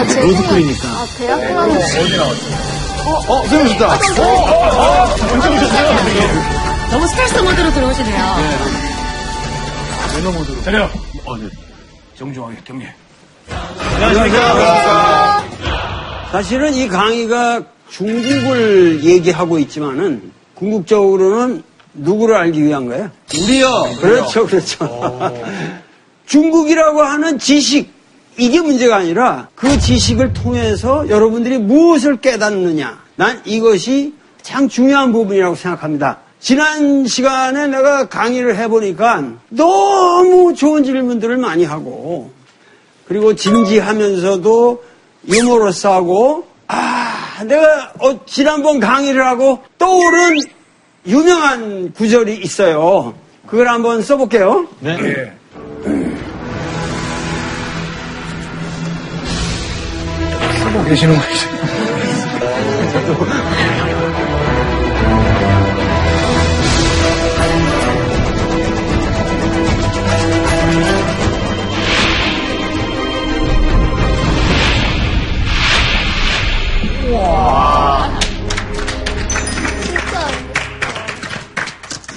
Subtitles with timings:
[0.00, 0.88] 아, 제 로드클이니까.
[0.88, 2.42] 아, 대학교 가면 어디 나왔어요?
[3.28, 3.98] 어, 세영 좋다.
[6.90, 8.24] 너무 스트레스 모드로 들어오시네요.
[10.16, 10.62] 매너 모드로.
[10.62, 10.88] 차려.
[11.26, 11.48] 어, 네.
[12.16, 12.94] 정중하게 경례.
[16.32, 21.62] 사실은 이 강의가 중국을 얘기하고 있지만은 궁극적으로는
[21.92, 23.10] 누구를 알기 위한 거예요?
[23.34, 23.68] 우리요.
[24.00, 25.34] 그렇죠, 그렇죠.
[26.26, 27.92] 중국이라고 하는 지식,
[28.40, 32.98] 이게 문제가 아니라 그 지식을 통해서 여러분들이 무엇을 깨닫느냐.
[33.16, 36.18] 난 이것이 가장 중요한 부분이라고 생각합니다.
[36.40, 42.30] 지난 시간에 내가 강의를 해보니까 너무 좋은 질문들을 많이 하고
[43.06, 44.84] 그리고 진지하면서도
[45.28, 50.38] 유머러스하고 아 내가 어, 지난번 강의를 하고 떠오른
[51.06, 53.14] 유명한 구절이 있어요.
[53.46, 54.66] 그걸 한번 써볼게요.
[54.84, 55.39] 예.
[60.70, 61.50] 쓰고 계시는 거죠.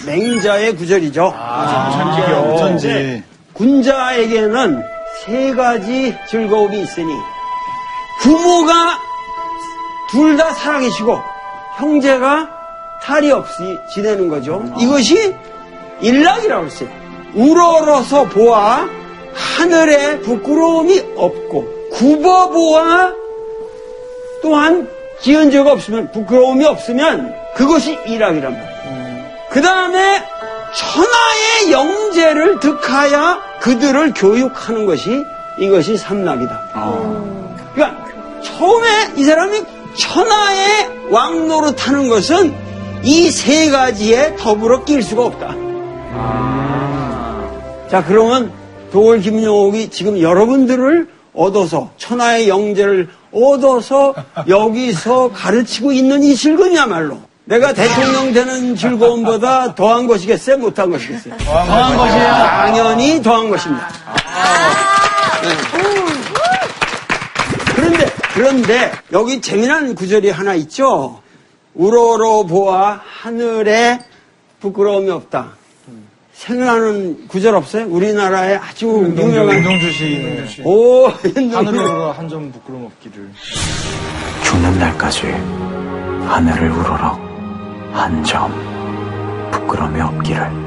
[0.05, 1.33] 맹자의 구절이죠.
[1.93, 2.57] 천지교.
[2.57, 3.23] 천지.
[3.53, 4.83] 군자에게는
[5.25, 7.13] 세 가지 즐거움이 있으니
[8.23, 8.97] 부모가
[10.09, 11.19] 둘 다 살아계시고
[11.77, 12.49] 형제가
[13.01, 14.63] 탈이 없이 지내는 거죠.
[14.79, 15.35] 이것이
[16.01, 16.89] 일락이라고 했어요.
[17.33, 18.87] 우러러서 보아
[19.33, 23.11] 하늘에 부끄러움이 없고 굽어 보아
[24.41, 24.87] 또한
[25.21, 29.23] 지은 죄가 없으면 부끄러움이 없으면 그것이 일락이란 말이에요.
[29.49, 30.23] 그 다음에
[30.75, 35.23] 천하의 영재를 득하여 그들을 교육하는 것이
[35.59, 36.69] 이것이 삼락이다.
[36.73, 37.22] 그러니까
[38.43, 39.61] 처음에 이 사람이
[39.95, 42.53] 천하의 왕 노릇하는 것은
[43.03, 45.55] 이 세 가지에 더불어 낄 수가 없다.
[47.89, 48.51] 자 그러면
[48.91, 54.13] 도월 김용옥이 지금 여러분들을 얻어서 천하의 영재를 얻어서
[54.47, 60.57] 여기서 가르치고 있는 이 즐거움이야말로 내가 대통령 되는 즐거움보다 더한 것이겠어요?
[60.59, 61.35] 못한 것이겠어요?
[61.43, 62.47] 더한 것이야.
[62.65, 63.89] 당연히 더한 것입니다.
[64.15, 64.92] 네.
[68.33, 71.21] 그런데, 여기 재미난 구절이 하나 있죠?
[71.75, 73.99] 우러러 보아 하늘에
[74.59, 75.51] 부끄러움이 없다.
[76.33, 77.85] 생각나는 구절 없어요?
[77.87, 79.57] 우리나라의 아주 유명한.
[79.57, 80.61] 윤동주 씨.
[80.63, 81.07] 오.
[81.07, 83.29] 하늘으로 한 점 부끄럼 없기를.
[84.43, 85.27] 죽는 날까지
[86.27, 87.19] 하늘을 우러러
[87.93, 88.51] 한 점
[89.51, 90.63] 부끄러움이 없기를.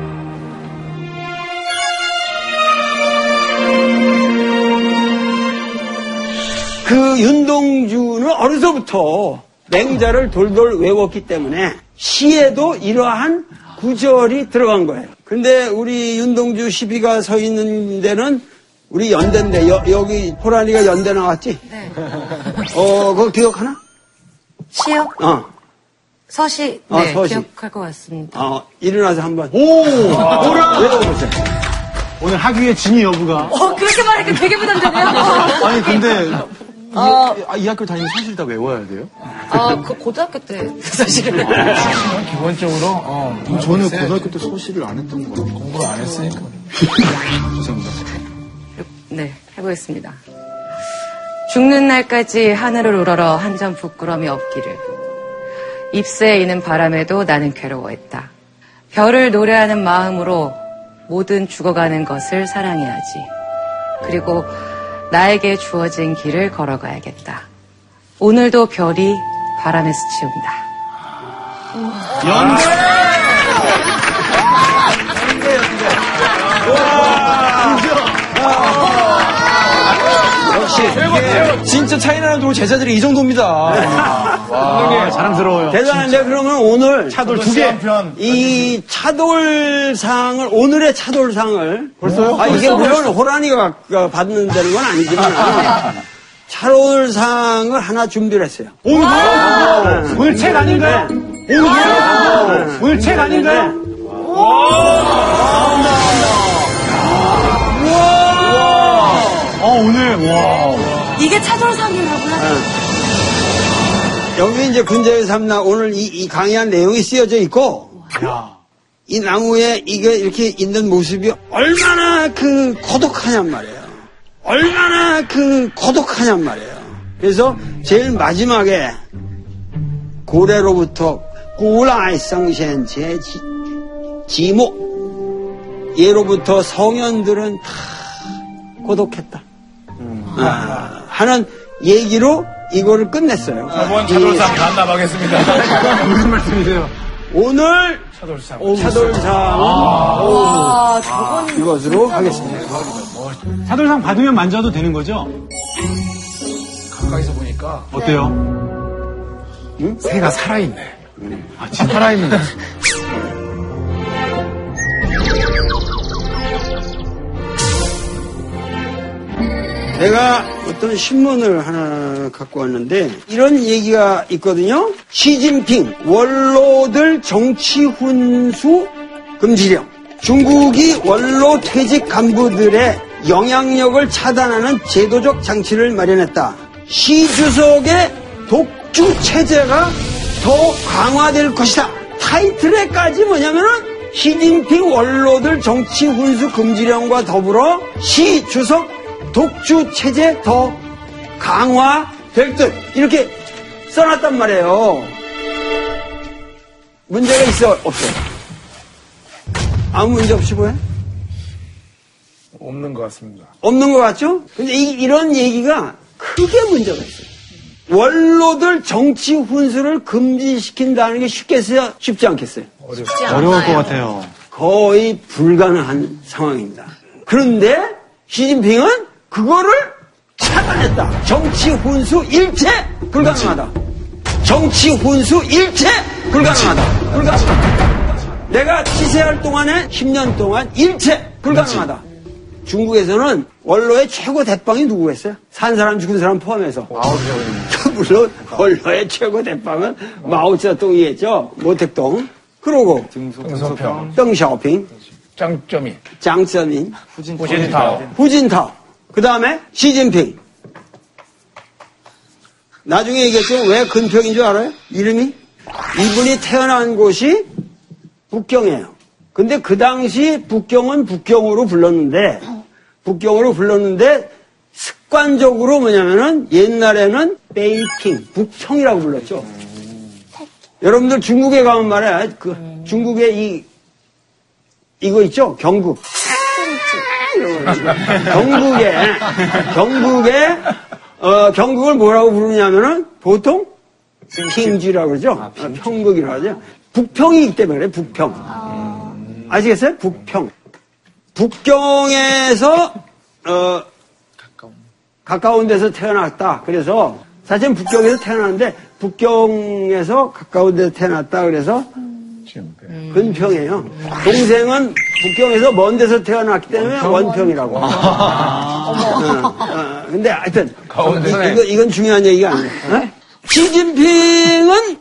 [6.86, 13.44] 그 윤동주는 어려서부터 맹자를 돌돌 외웠기 때문에 시에도 이러한
[13.78, 15.06] 구절이 들어간 거예요.
[15.24, 18.40] 근데 우리 윤동주 시비가 서 있는 데는
[18.88, 21.58] 우리 연대인데 여, 여기 호란이가 연대 나왔지?
[21.68, 21.90] 네.
[22.76, 23.76] 어, 그거 기억하나?
[24.70, 25.08] 시요?
[25.20, 25.44] 어,
[26.28, 26.80] 서시.
[26.88, 27.34] 아, 네, 서시.
[27.34, 28.40] 기억할 것 같습니다.
[28.40, 29.58] 어, 일어나서 한번 오!
[29.84, 31.30] 외워보세요.
[32.22, 33.48] 오늘 학위의 진위 여부가.
[33.50, 35.04] 어, 그렇게 말하니까 되게 부담되네요.
[35.64, 36.30] 아니, 근데.
[36.92, 37.36] 이, 어.
[37.48, 39.08] 아, 이 학교 다니면 사실 다 외워야 돼요?
[39.50, 41.44] 아, 그 고등학교 때 사실은.
[42.30, 43.42] 기본적으로, 어.
[43.60, 45.54] 저는 고등학교 때 소시를 안 했던 거 같아요.
[45.58, 46.40] 공부를 안 했으니까.
[47.58, 47.90] 죄송합니다.
[49.08, 50.12] 네, 해보겠습니다.
[51.52, 54.78] 죽는 날까지 하늘을 우러러 한 점 부끄러움이 없기를.
[55.92, 58.30] 입새에 이는 바람에도 나는 괴로워했다.
[58.92, 60.52] 별을 노래하는 마음으로
[61.08, 63.24] 모든 죽어가는 것을 사랑해야지.
[64.04, 64.44] 그리고
[65.10, 67.42] 나에게 주어진 길을 걸어가야겠다.
[68.18, 69.14] 오늘도 별이
[69.60, 70.66] 바람에 스치운다.
[72.26, 72.66] 역시.
[80.84, 83.72] 이게 진짜 차이나는 도로 제자들이 이 정도입니다.
[83.74, 85.70] 네, 자랑스러워요.
[85.70, 87.64] 대단한데 그러면 오늘 차돌 두 개.
[87.64, 88.14] 한편.
[88.18, 92.36] 이 차돌상을 오늘의 차돌상을 벌써요?
[92.40, 93.74] 아 이게 물론 호란이가
[94.12, 95.32] 받는 되는 건 아니지만
[96.48, 98.68] 차돌상을 하나 준비를 했어요.
[98.84, 100.04] 오늘 뭐야?
[100.18, 101.08] 오늘 책 아닌가요?
[101.10, 102.78] 오늘 뭐야?
[102.80, 103.72] 오늘 책 아닌가요?
[104.08, 105.25] 어,
[109.78, 111.16] 오늘, 와.
[111.20, 112.36] 이게 차돌상이라고요?
[114.38, 118.56] 여기 이제 군자의 삼나 오늘 이, 이 강의한 내용이 쓰여져 있고 야.
[119.06, 123.86] 이 나무에 이게 이렇게 있는 모습이 얼마나 그 고독하냔 말이에요.
[124.44, 126.76] 얼마나 그 고독하냔 말이에요.
[127.20, 128.90] 그래서 제일 마지막에
[130.26, 131.22] 고래로부터
[131.58, 133.18] 꾸라이성센체
[134.26, 137.70] 지모 예로부터 성현들은 다
[138.86, 139.45] 고독했다.
[140.38, 141.46] 아, 하는
[141.82, 143.68] 얘기로 이거를 끝냈어요.
[143.72, 145.38] 저번 차돌상 반납하겠습니다.
[146.08, 146.88] 무슨 말씀이세요?
[147.32, 148.58] 오늘 차돌상.
[148.76, 152.60] 차돌상은 아, 저건 이것으로 하겠습니다.
[153.68, 155.28] 차돌상 받으면 만져도 되는 거죠?
[156.92, 158.56] 가까이서 보니까 어때요?
[160.00, 160.94] 새가 살아있네.
[161.58, 162.36] 아, 진짜 살아있는 거.
[169.98, 174.92] 내가 어떤 신문을 하나 갖고 왔는데 이런 얘기가 있거든요.
[175.10, 178.86] 시진핑 원로들 정치 훈수
[179.40, 179.86] 금지령.
[180.20, 186.54] 중국이 원로 퇴직 간부들의 영향력을 차단하는 제도적 장치를 마련했다.
[186.88, 188.12] 시 주석의
[188.48, 189.90] 독주 체제가
[190.42, 191.88] 더 강화될 것이다.
[192.20, 193.68] 타이틀에까지 뭐냐면은
[194.14, 198.95] 시진핑 원로들 정치 훈수 금지령과 더불어 시 주석
[199.36, 200.74] 독주 체제 더
[201.38, 203.28] 강화될 듯 이렇게
[203.90, 205.06] 써놨단 말이에요.
[207.08, 208.06] 문제가 있어 없어?
[209.92, 210.74] 아무 문제 없이 보여?
[212.58, 213.46] 없는 것 같습니다.
[213.60, 214.42] 없는 것 같죠?
[214.56, 217.26] 근데 이, 런 얘기가 크게 문제가 있어요.
[217.90, 221.92] 원로들 정치 훈수를 금지시킨다는 게 쉽겠어요?
[221.98, 222.64] 쉽지 않겠어요?
[223.34, 224.24] 어려울 것 같아요.
[224.48, 226.86] 거의 불가능한 상황입니다.
[227.26, 227.96] 그런데
[228.28, 229.70] 시진핑은 그거를
[230.38, 231.24] 차단했다.
[231.24, 232.68] 정치 훈수 일체
[233.12, 233.68] 불가능하다.
[234.42, 235.88] 정치 훈수 일체
[236.32, 237.10] 불가능하다.
[237.12, 238.48] 불가능하다.
[238.48, 242.00] 내가 취재할 동안에 10년 동안 일체 불가능하다.
[242.64, 245.36] 중국에서는 원로의 최고 대빵이 누구겠어요?
[245.50, 246.88] 산 사람 죽은 사람 포함해서.
[247.92, 251.52] 물론 원로의 최고 대빵은 마오쩌둥이겠죠.
[251.56, 252.26] 모택동.
[252.62, 254.88] 그러고 등소평, 덩샤오핑,
[255.36, 258.02] 짱점이, 장쩌민, 후진타오.
[258.16, 258.85] 후진타오.
[259.16, 260.38] 그 다음에 시진핑.
[262.82, 263.62] 나중에 얘기했죠.
[263.62, 264.70] 왜 근평인 줄 알아요?
[264.90, 265.34] 이름이?
[265.98, 267.46] 이분이 태어난 곳이
[268.30, 268.94] 북경이에요.
[269.32, 272.42] 근데 그 당시 북경은 북경으로 불렀는데,
[273.04, 274.30] 북경으로 불렀는데,
[274.74, 279.46] 습관적으로 뭐냐면은 옛날에는 베이킹, 북평이라고 불렀죠.
[280.82, 282.36] 여러분들 중국에 가면 말이야.
[282.38, 283.64] 그 중국에 이,
[285.00, 285.56] 이거 있죠?
[285.56, 286.02] 경국.
[288.32, 288.94] 경북에
[289.74, 290.58] 경북에
[291.20, 293.66] 어, 경북을 뭐라고 부르냐면은 보통
[294.28, 295.32] 킹지라고 그러죠.
[295.32, 296.60] 어, 평극이라고 하죠.
[296.92, 298.34] 북평이기 때문에 그래, 북평.
[299.48, 299.96] 아시겠어요?
[299.98, 300.50] 북평.
[301.34, 302.94] 북경에서
[303.48, 303.82] 어,
[305.24, 306.62] 가까운 데서 태어났다.
[306.64, 311.42] 그래서 사실 북경에서 태어났는데 북경에서 가까운 데서 태어났다.
[311.44, 311.84] 그래서.
[313.12, 313.84] 근평이에요.
[314.24, 317.76] 동생은 북경에서 먼 데서 태어났기 때문에 원평이라고.
[317.76, 321.28] 어, 어, 근데 하여튼 가운데.
[321.28, 322.70] 이, 거, 이건 중요한 얘기가 아니에요.
[322.92, 323.02] 어?
[323.48, 324.96] 시진핑은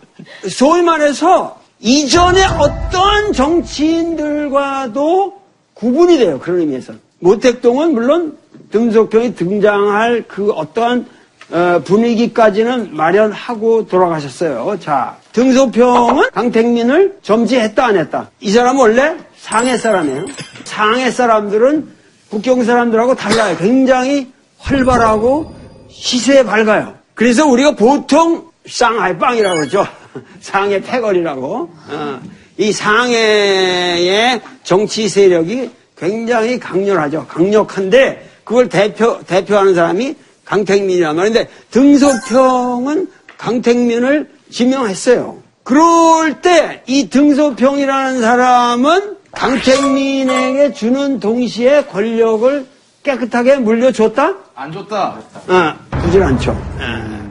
[0.50, 5.34] 소위 말해서 이전에 어떤 정치인들과도
[5.74, 6.40] 구분이 돼요.
[6.40, 6.94] 그런 의미에서.
[7.20, 8.38] 모택동은 물론
[8.72, 11.06] 등소평이 등장할 그 어떠한
[11.52, 14.78] 어, 분위기까지는 마련하고 돌아가셨어요.
[14.80, 18.30] 자, 등소평은 강택민을 점지했다 안 했다.
[18.40, 20.26] 이 사람은 원래 상해 사람이에요.
[20.64, 21.88] 상해 사람들은
[22.30, 23.56] 북경 사람들하고 달라요.
[23.58, 25.54] 굉장히 활발하고
[25.90, 26.96] 시세에 밝아요.
[27.14, 29.86] 그래서 우리가 보통 쌍하이 빵이라고 그러죠.
[30.42, 31.70] 상해 패거리라고.
[31.90, 32.20] 어,
[32.58, 37.26] 이 상해의 정치 세력이 굉장히 강렬하죠.
[37.28, 40.16] 강력한데 그걸 대표, 대표하는 사람이
[40.46, 45.38] 강택민이란 말인데 등소평은 강택민을 지명했어요.
[45.64, 52.66] 그럴 때 이 등소평이라는 사람은 강택민에게 주는 동시에 권력을
[53.04, 54.34] 깨끗하게 물려줬다?
[54.56, 55.16] 안 좋다.
[55.48, 55.74] 어,
[56.04, 56.52] 주질 않죠.
[56.52, 57.26] 어.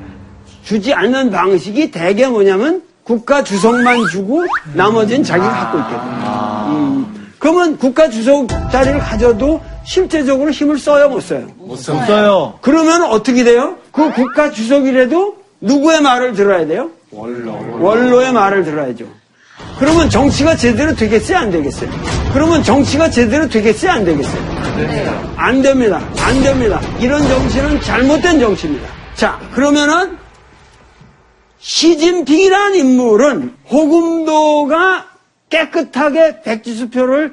[0.65, 4.45] 주지 않는 방식이 대개 뭐냐면 국가 주석만 주고
[4.75, 6.09] 나머지는 자기가 갖고 있거든.
[6.75, 7.31] 음.
[7.39, 11.47] 그러면 국가 주석 자리를 가져도 실제적으로 힘을 써요, 못 써요?
[11.57, 12.59] 못 써요.
[12.63, 13.77] 그러면 어떻게 돼요?
[13.93, 16.91] 그 국가 주석이라도 누구의 말을 들어야 돼요?
[17.11, 18.21] 원로.
[18.21, 19.07] 의 말을 들어야죠.
[19.79, 21.39] 그러면 정치가 제대로 되겠어요?
[21.39, 21.91] 안 되겠어요?
[22.33, 23.93] 그러면 정치가 제대로 되겠어요?
[23.93, 25.35] 안 되겠어요?
[25.37, 26.01] 안 됩니다.
[26.19, 26.81] 안 됩니다.
[27.01, 28.89] 이런 정치는 잘못된 정치입니다.
[29.15, 30.17] 자, 그러면은
[31.59, 35.07] 시진핑이라는 인물은 호금도가
[35.51, 37.33] 깨끗하게 백지수표를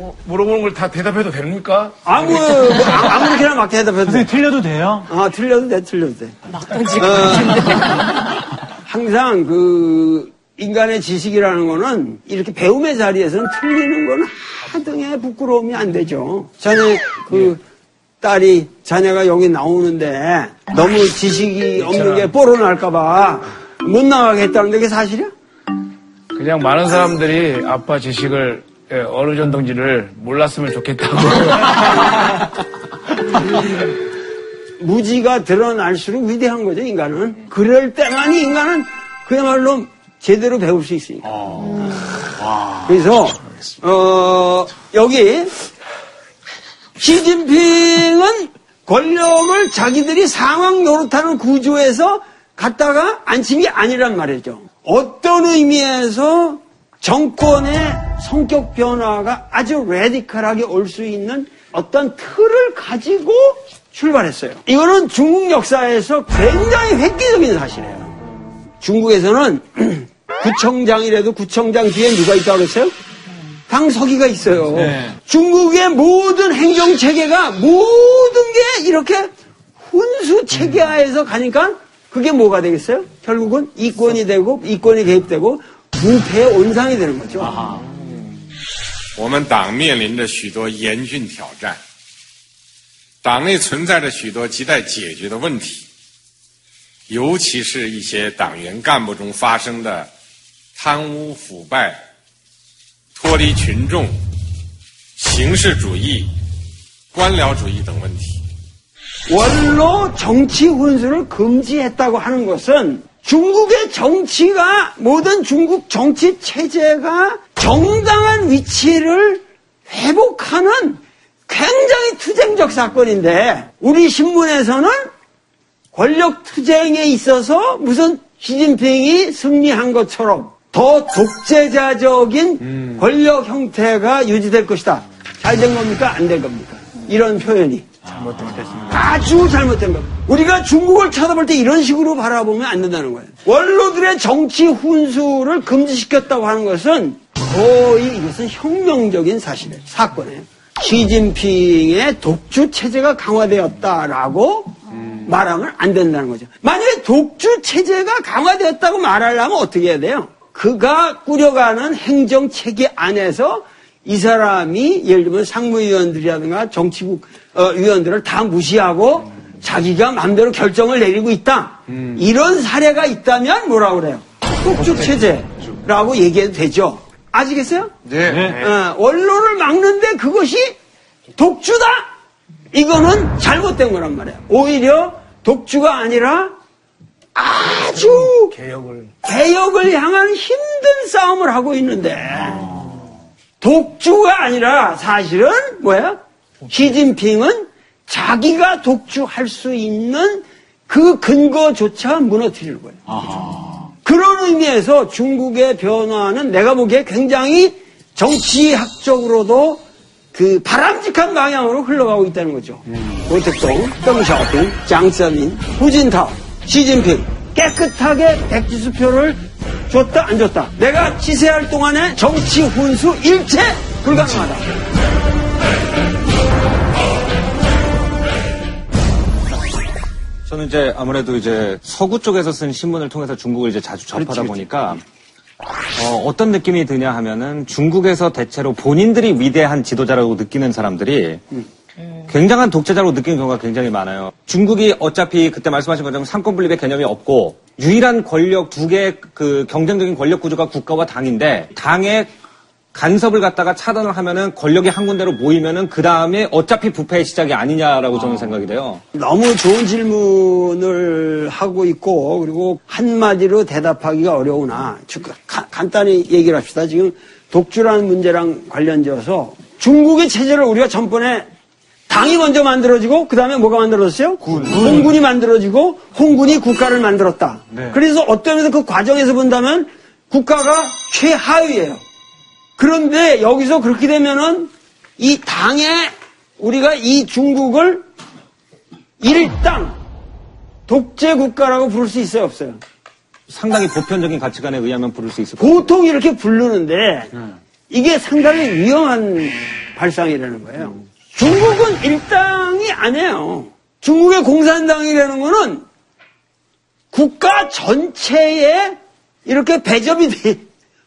[0.25, 1.91] 물어보는 걸 다 대답해도 됩니까?
[2.03, 2.39] 아무, 뭐,
[2.85, 4.11] 아- 아무렇게나 막 대답해도 돼.
[4.11, 5.05] 선생님 틀려도 돼요?
[5.09, 6.29] 아, 틀려도 돼, 틀려도 돼.
[6.51, 7.05] 막 던지고.
[8.85, 14.27] 항상 그 인간의 지식이라는 거는 이렇게 배움의 자리에서는 틀리는 건
[14.73, 16.49] 하등의 부끄러움이 안 되죠.
[16.57, 17.57] 자네 그
[18.19, 23.41] 딸이 자네가 여기 나오는데 너무 지식이 없는 게 뽀로 날까봐
[23.87, 25.27] 못 나가겠다는데 그게 사실이야?
[26.27, 31.15] 그냥 많은 사람들이 아빠 지식을 예, 어느 정도인지를 몰랐으면 좋겠다고.
[34.81, 37.47] 무지가 드러날수록 위대한 거죠, 인간은.
[37.49, 38.83] 그럴 때만이 인간은
[39.27, 39.85] 그야말로
[40.19, 41.29] 제대로 배울 수 있으니까.
[42.87, 43.27] 그래서,
[43.83, 45.45] 어, 여기,
[46.97, 48.49] 시진핑은
[48.85, 52.21] 권력을 자기들이 상황 노릇하는 구조에서
[52.55, 54.61] 갖다가 앉힌 게 아니란 말이죠.
[54.83, 56.59] 어떤 의미에서
[57.01, 57.73] 정권의
[58.29, 63.33] 성격 변화가 아주 레디컬하게 올 수 있는 어떤 틀을 가지고
[63.91, 64.51] 출발했어요.
[64.67, 68.11] 이거는 중국 역사에서 굉장히 획기적인 사실이에요.
[68.79, 69.61] 중국에서는
[70.43, 72.89] 구청장이라도 구청장 뒤에 누가 있다고 그랬어요?
[73.69, 74.75] 당서기가 있어요.
[75.25, 79.29] 중국의 모든 행정 체계가 모든 게 이렇게
[79.91, 81.71] 훈수 체계화해서 가니까
[82.09, 83.05] 그게 뭐가 되겠어요?
[83.23, 85.61] 결국은 이권이 되고 이권이 개입되고
[86.00, 87.40] 부패의 온상이 되는 거죠.
[89.16, 91.76] 我们党面临着许多严峻挑战，
[93.22, 95.86] 党内存在着许多亟待解决的问题，
[97.08, 100.06] 尤其是一些党员干部中发生的
[100.76, 101.98] 贪污腐败、
[103.14, 104.06] 脱离群众、
[105.16, 106.26] 形式主义、
[107.10, 108.24] 官僚主义等问题。
[109.30, 119.41] 원로 정치 혼수를 금지했다고 하는 것은 중국의 정치가 모든 중국 정치 체제가 정당한 위치를
[119.89, 120.97] 회복하는
[121.47, 124.89] 굉장히 투쟁적 사건인데 우리 신문에서는
[125.91, 135.03] 권력 투쟁에 있어서 무슨 시진핑이 승리한 것처럼 더 독재자적인 권력 형태가 유지될 것이다.
[135.41, 136.13] 잘 된 겁니까?
[136.15, 136.77] 안된 겁니까?
[137.09, 137.83] 이런 표현이.
[138.91, 140.15] 아주 잘못된 겁니다.
[140.27, 143.27] 우리가 중국을 쳐다볼 때 이런 식으로 바라보면 안 된다는 거예요.
[143.45, 147.17] 원로들의 정치 훈수를 금지시켰다고 하는 것은
[147.53, 149.81] 거의 이것은 혁명적인 사실이에요.
[149.85, 150.41] 사건이에요.
[150.81, 154.65] 시진핑의 독주 체제가 강화되었다라고
[155.27, 156.45] 말하면 안 된다는 거죠.
[156.61, 160.27] 만약에 독주 체제가 강화되었다고 말하려면 어떻게 해야 돼요?
[160.51, 163.63] 그가 꾸려가는 행정 체계 안에서
[164.03, 169.31] 이 사람이 예를 들면 상무위원들이라든가 정치국 어, 위원들을 다 무시하고
[169.61, 171.79] 자기가 마음대로 결정을 내리고 있다.
[172.17, 174.19] 이런 사례가 있다면 뭐라고 그래요?
[174.63, 176.99] 독주 체제라고 얘기해도 되죠.
[177.31, 177.91] 아시겠어요?
[178.03, 178.63] 네.
[178.63, 180.57] 어, 원로를 막는데 그것이
[181.35, 181.85] 독주다?
[182.73, 184.37] 이거는 잘못된 거란 말이에요.
[184.49, 186.49] 오히려 독주가 아니라
[187.33, 189.09] 아주 개혁을.
[189.27, 192.17] 개혁을 향한 힘든 싸움을 하고 있는데
[193.61, 195.49] 독주가 아니라 사실은
[195.81, 196.17] 뭐야?
[196.69, 197.67] 시진핑은
[198.05, 200.43] 자기가 독주할 수 있는
[200.87, 202.97] 그 근거조차 무너뜨리는 거예요.
[204.03, 207.73] 그런 의미에서 중국의 변화는 내가 보기에 굉장히
[208.15, 209.79] 정치학적으로도
[210.33, 212.81] 그 바람직한 방향으로 흘러가고 있다는 거죠.
[213.29, 216.27] 고택동, 덩샤오핑, 장서민, 후진타오,
[216.65, 219.35] 시진핑 깨끗하게 백지수표를
[219.91, 220.69] 줬다 안 줬다.
[220.79, 223.59] 내가 치세할 동안에 정치 훈수 일체
[224.03, 224.55] 불가능하다.
[230.47, 234.97] 저는 이제 아무래도 이제 서구 쪽에서 쓴 신문을 통해서 중국을 이제 자주 접하다 보니까
[236.03, 241.39] 어, 떤 느낌이 드냐 하면은 중국에서 대체로 본인들이 위대한 지도자라고 느끼는 사람들이
[242.29, 244.31] 굉장한 독재자로 느끼는 경우가 굉장히 많아요.
[244.45, 250.15] 중국이 어차피 그때 말씀하신 것처럼 상권 분립의 개념이 없고 유일한 권력 두 개의 그 경쟁적인
[250.15, 252.27] 권력 구조가 국가와 당인데 당의
[252.93, 258.35] 간섭을 갖다가 차단을 하면은 권력이 한 군데로 모이면은 그 다음에 어차피 부패의 시작이 아니냐라고 저는
[258.37, 258.99] 생각이 돼요.
[259.13, 264.97] 너무 좋은 질문을 하고 있고 그리고 한마디로 대답하기가 어려우나
[265.47, 266.85] 가- 간단히 얘기를 합시다.
[266.87, 267.13] 지금
[267.51, 271.45] 독주라는 문제랑 관련지어서 중국의 체제를 우리가 전번에
[272.11, 274.37] 당이 먼저 만들어지고 그 다음에 뭐가 만들어졌어요?
[274.41, 277.61] 홍군이 만들어지고 홍군이 국가를 만들었다.
[277.93, 279.87] 그래서 어떤 면에서 그 과정에서 본다면
[280.29, 280.71] 국가가
[281.13, 281.95] 최하위예요.
[282.75, 284.69] 그런데 여기서 그렇게 되면은
[285.17, 285.87] 이 당에
[286.59, 288.03] 우리가 이 중국을
[289.23, 289.95] 일당
[290.87, 292.73] 독재 국가라고 부를 수 있어요, 없어요?
[293.47, 295.65] 상당히 보편적인 가치관에 의하면 부를 수 있을 것.
[295.65, 297.29] 보통 이렇게 부르는데
[297.89, 299.49] 이게 상당히 위험한
[299.95, 300.95] 발상이라는 거예요.
[301.35, 303.67] 중국은 일당이 아니에요.
[304.01, 305.83] 중국의 공산당이라는 거는
[307.09, 308.97] 국가 전체에
[309.45, 310.57] 이렇게 배접이 돼,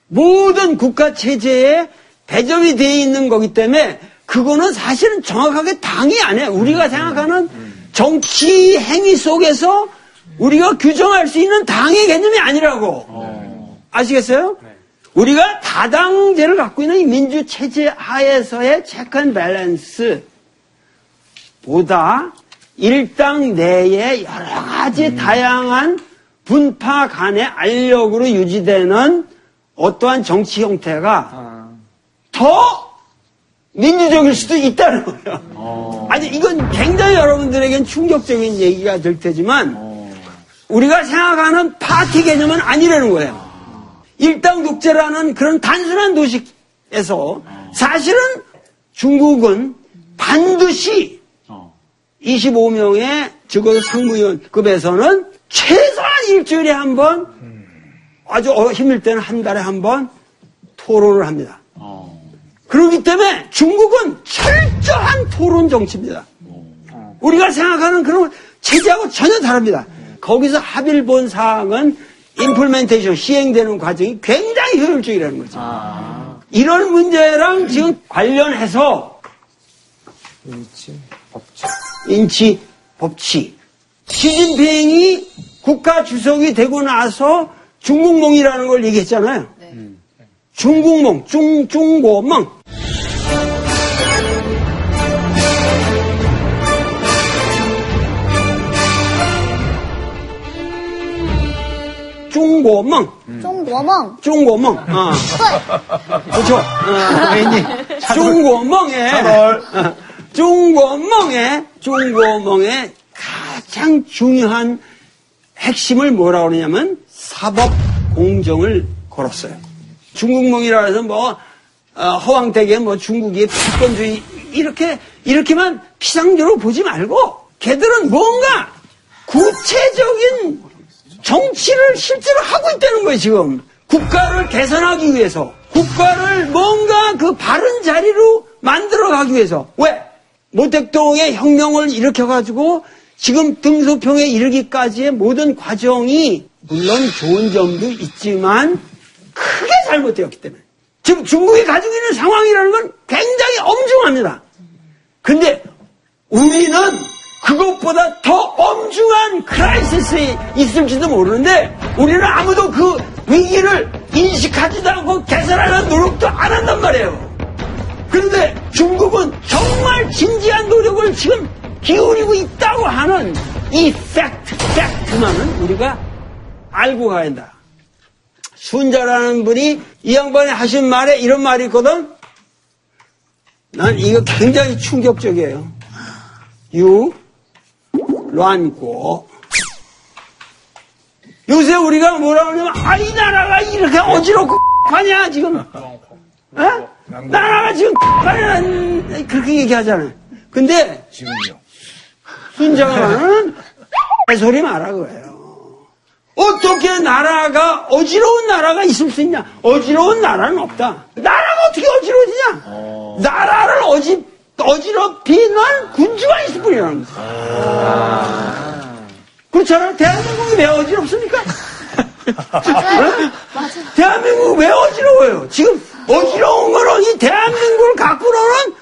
[0.09, 1.89] 모든 국가 체제에
[2.27, 6.53] 배접이 돼 있는 거기 때문에 그거는 사실은 정확하게 당이 아니에요.
[6.53, 7.49] 우리가 생각하는
[7.93, 9.87] 정치 행위 속에서
[10.39, 13.07] 우리가 규정할 수 있는 당의 개념이 아니라고.
[13.91, 14.57] 아시겠어요?
[15.15, 20.23] 우리가 다당제를 갖고 있는 이 민주 체제 하에서의 체크앤 밸런스
[21.63, 22.33] 보다
[22.77, 25.99] 일당 내에 여러 가지 다양한
[26.45, 29.27] 분파 간의 알력으로 유지되는
[29.77, 31.69] 어떠한 정치 형태가
[32.33, 32.95] 더
[33.73, 36.07] 민주적일 수도 있다는 거예요.
[36.11, 40.13] 아니, 이건 굉장히 여러분들에겐 충격적인 얘기가 될 테지만
[40.69, 43.44] 우리가 생각하는 파티 개념은 아니라는 거예요.
[44.19, 47.43] 일당 독재라는 그런 단순한 도식에서
[47.75, 48.19] 사실은
[48.93, 49.75] 중국은
[50.17, 51.21] 반드시
[52.23, 57.27] 25명의 적어도 상무위원급에서는 최소한 일주일에 한 번,
[58.27, 60.09] 아주 어, 힘들 때는 한 달에 한 번
[60.77, 61.61] 토론을 합니다.
[62.69, 66.25] 그렇기 때문에 중국은 철저한 토론 정치입니다.
[67.21, 68.31] 우리가 생각하는 그런
[68.61, 69.87] 체제하고 전혀 다릅니다.
[70.21, 71.97] 거기서 합의를 본 사항은
[72.41, 76.41] 임플멘테이션, 시행되는 과정이 굉장히 효율적이라는 거죠.
[76.51, 79.21] 이런 문제랑 지금 관련해서
[82.09, 82.59] 인치,
[82.99, 83.57] 법치.
[84.07, 85.29] 시진핑이
[85.63, 87.51] 국가 주석이 되고 나서
[87.81, 89.47] 중국몽이라는 걸 얘기했잖아요.
[90.55, 92.51] 중국몽, 중, 중国梦.
[102.34, 103.08] 중국梦,
[103.42, 104.78] 中国梦， 중국梦.
[104.78, 105.12] 어.
[105.38, 106.56] 对， 그렇죠.
[106.58, 109.96] 어, 중국梦의 어,
[110.34, 114.80] 중국梦의 중국梦의 가장 중요한
[115.58, 117.72] 핵심을 뭐라고 그러냐면 사법
[118.16, 119.54] 공정을 걸었어요.
[120.14, 121.38] 중국몽이라 해서 뭐
[121.96, 128.72] 어, 허황되게 뭐 중국이 패권주의 이렇게 이렇게만 피상적으로 보지 말고 걔들은 뭔가
[129.26, 130.64] 구체적인
[131.25, 133.63] 정치를 실제로 하고 있다는 거예요, 지금.
[133.89, 135.53] 국가를 개선하기 위해서.
[135.73, 139.69] 국가를 뭔가 그 바른 자리로 만들어 가기 위해서.
[139.77, 140.03] 왜?
[140.53, 142.85] 모택동의 혁명을 일으켜가지고
[143.17, 148.81] 지금 등소평에 이르기까지의 모든 과정이 물론 좋은 점도 있지만
[149.33, 150.63] 크게 잘못되었기 때문에.
[151.03, 154.43] 지금 중국이 가지고 있는 상황이라는 건 굉장히 엄중합니다.
[155.23, 155.63] 근데
[156.29, 156.79] 우리는
[157.45, 166.53] 그것보다 더 엄중한 크라이시스에 있을지도 모르는데 우리는 아무도 그 위기를 인식하지도 않고 개선하는 노력도 안
[166.53, 167.35] 한단 말이에요.
[168.11, 171.49] 그런데 중국은 정말 진지한 노력을 지금
[171.83, 173.35] 기울이고 있다고 하는
[173.71, 175.99] 이 팩트, 팩트만은 우리가
[176.71, 177.53] 알고 가야 한다.
[178.55, 182.09] 순자라는 분이 이 양반이 하신 말에 이런 말이 있거든?
[183.73, 185.71] 난 이거 굉장히 충격적이에요.
[186.77, 187.13] 유,
[188.35, 189.29] 란고.
[191.49, 194.57] 요새 우리가 뭐라 그러냐면, 아, 이 나라가 이렇게 어지럽고
[194.91, 195.57] 하냐, 지금.
[195.57, 196.89] 어?
[197.07, 200.13] 나라가 지금 하냐, 그렇게 얘기하잖아요.
[200.51, 201.59] 근데, 지금요.
[202.57, 203.55] 순자가는
[204.39, 205.35] 소리 마라 그래요.
[206.37, 209.45] 어떻게 나라가 어지러운 나라가 있을 수 있냐?
[209.63, 211.05] 어지러운 나라는 없다.
[211.15, 213.23] 나라가 어떻게 어지러워지냐?
[213.31, 214.25] 나라를 어지
[214.59, 217.21] 어지럽히는 군주가 있을 뿐이라는 거죠.
[219.51, 219.97] 그렇잖아요.
[219.97, 221.39] 대한민국이 왜 어지럽습니까?
[222.53, 223.31] 맞아요.
[223.55, 223.71] 맞아요.
[223.95, 225.49] 대한민국 왜 어지러워요?
[225.51, 228.75] 지금 어지러운 거는 이 대한민국을 갖고 노는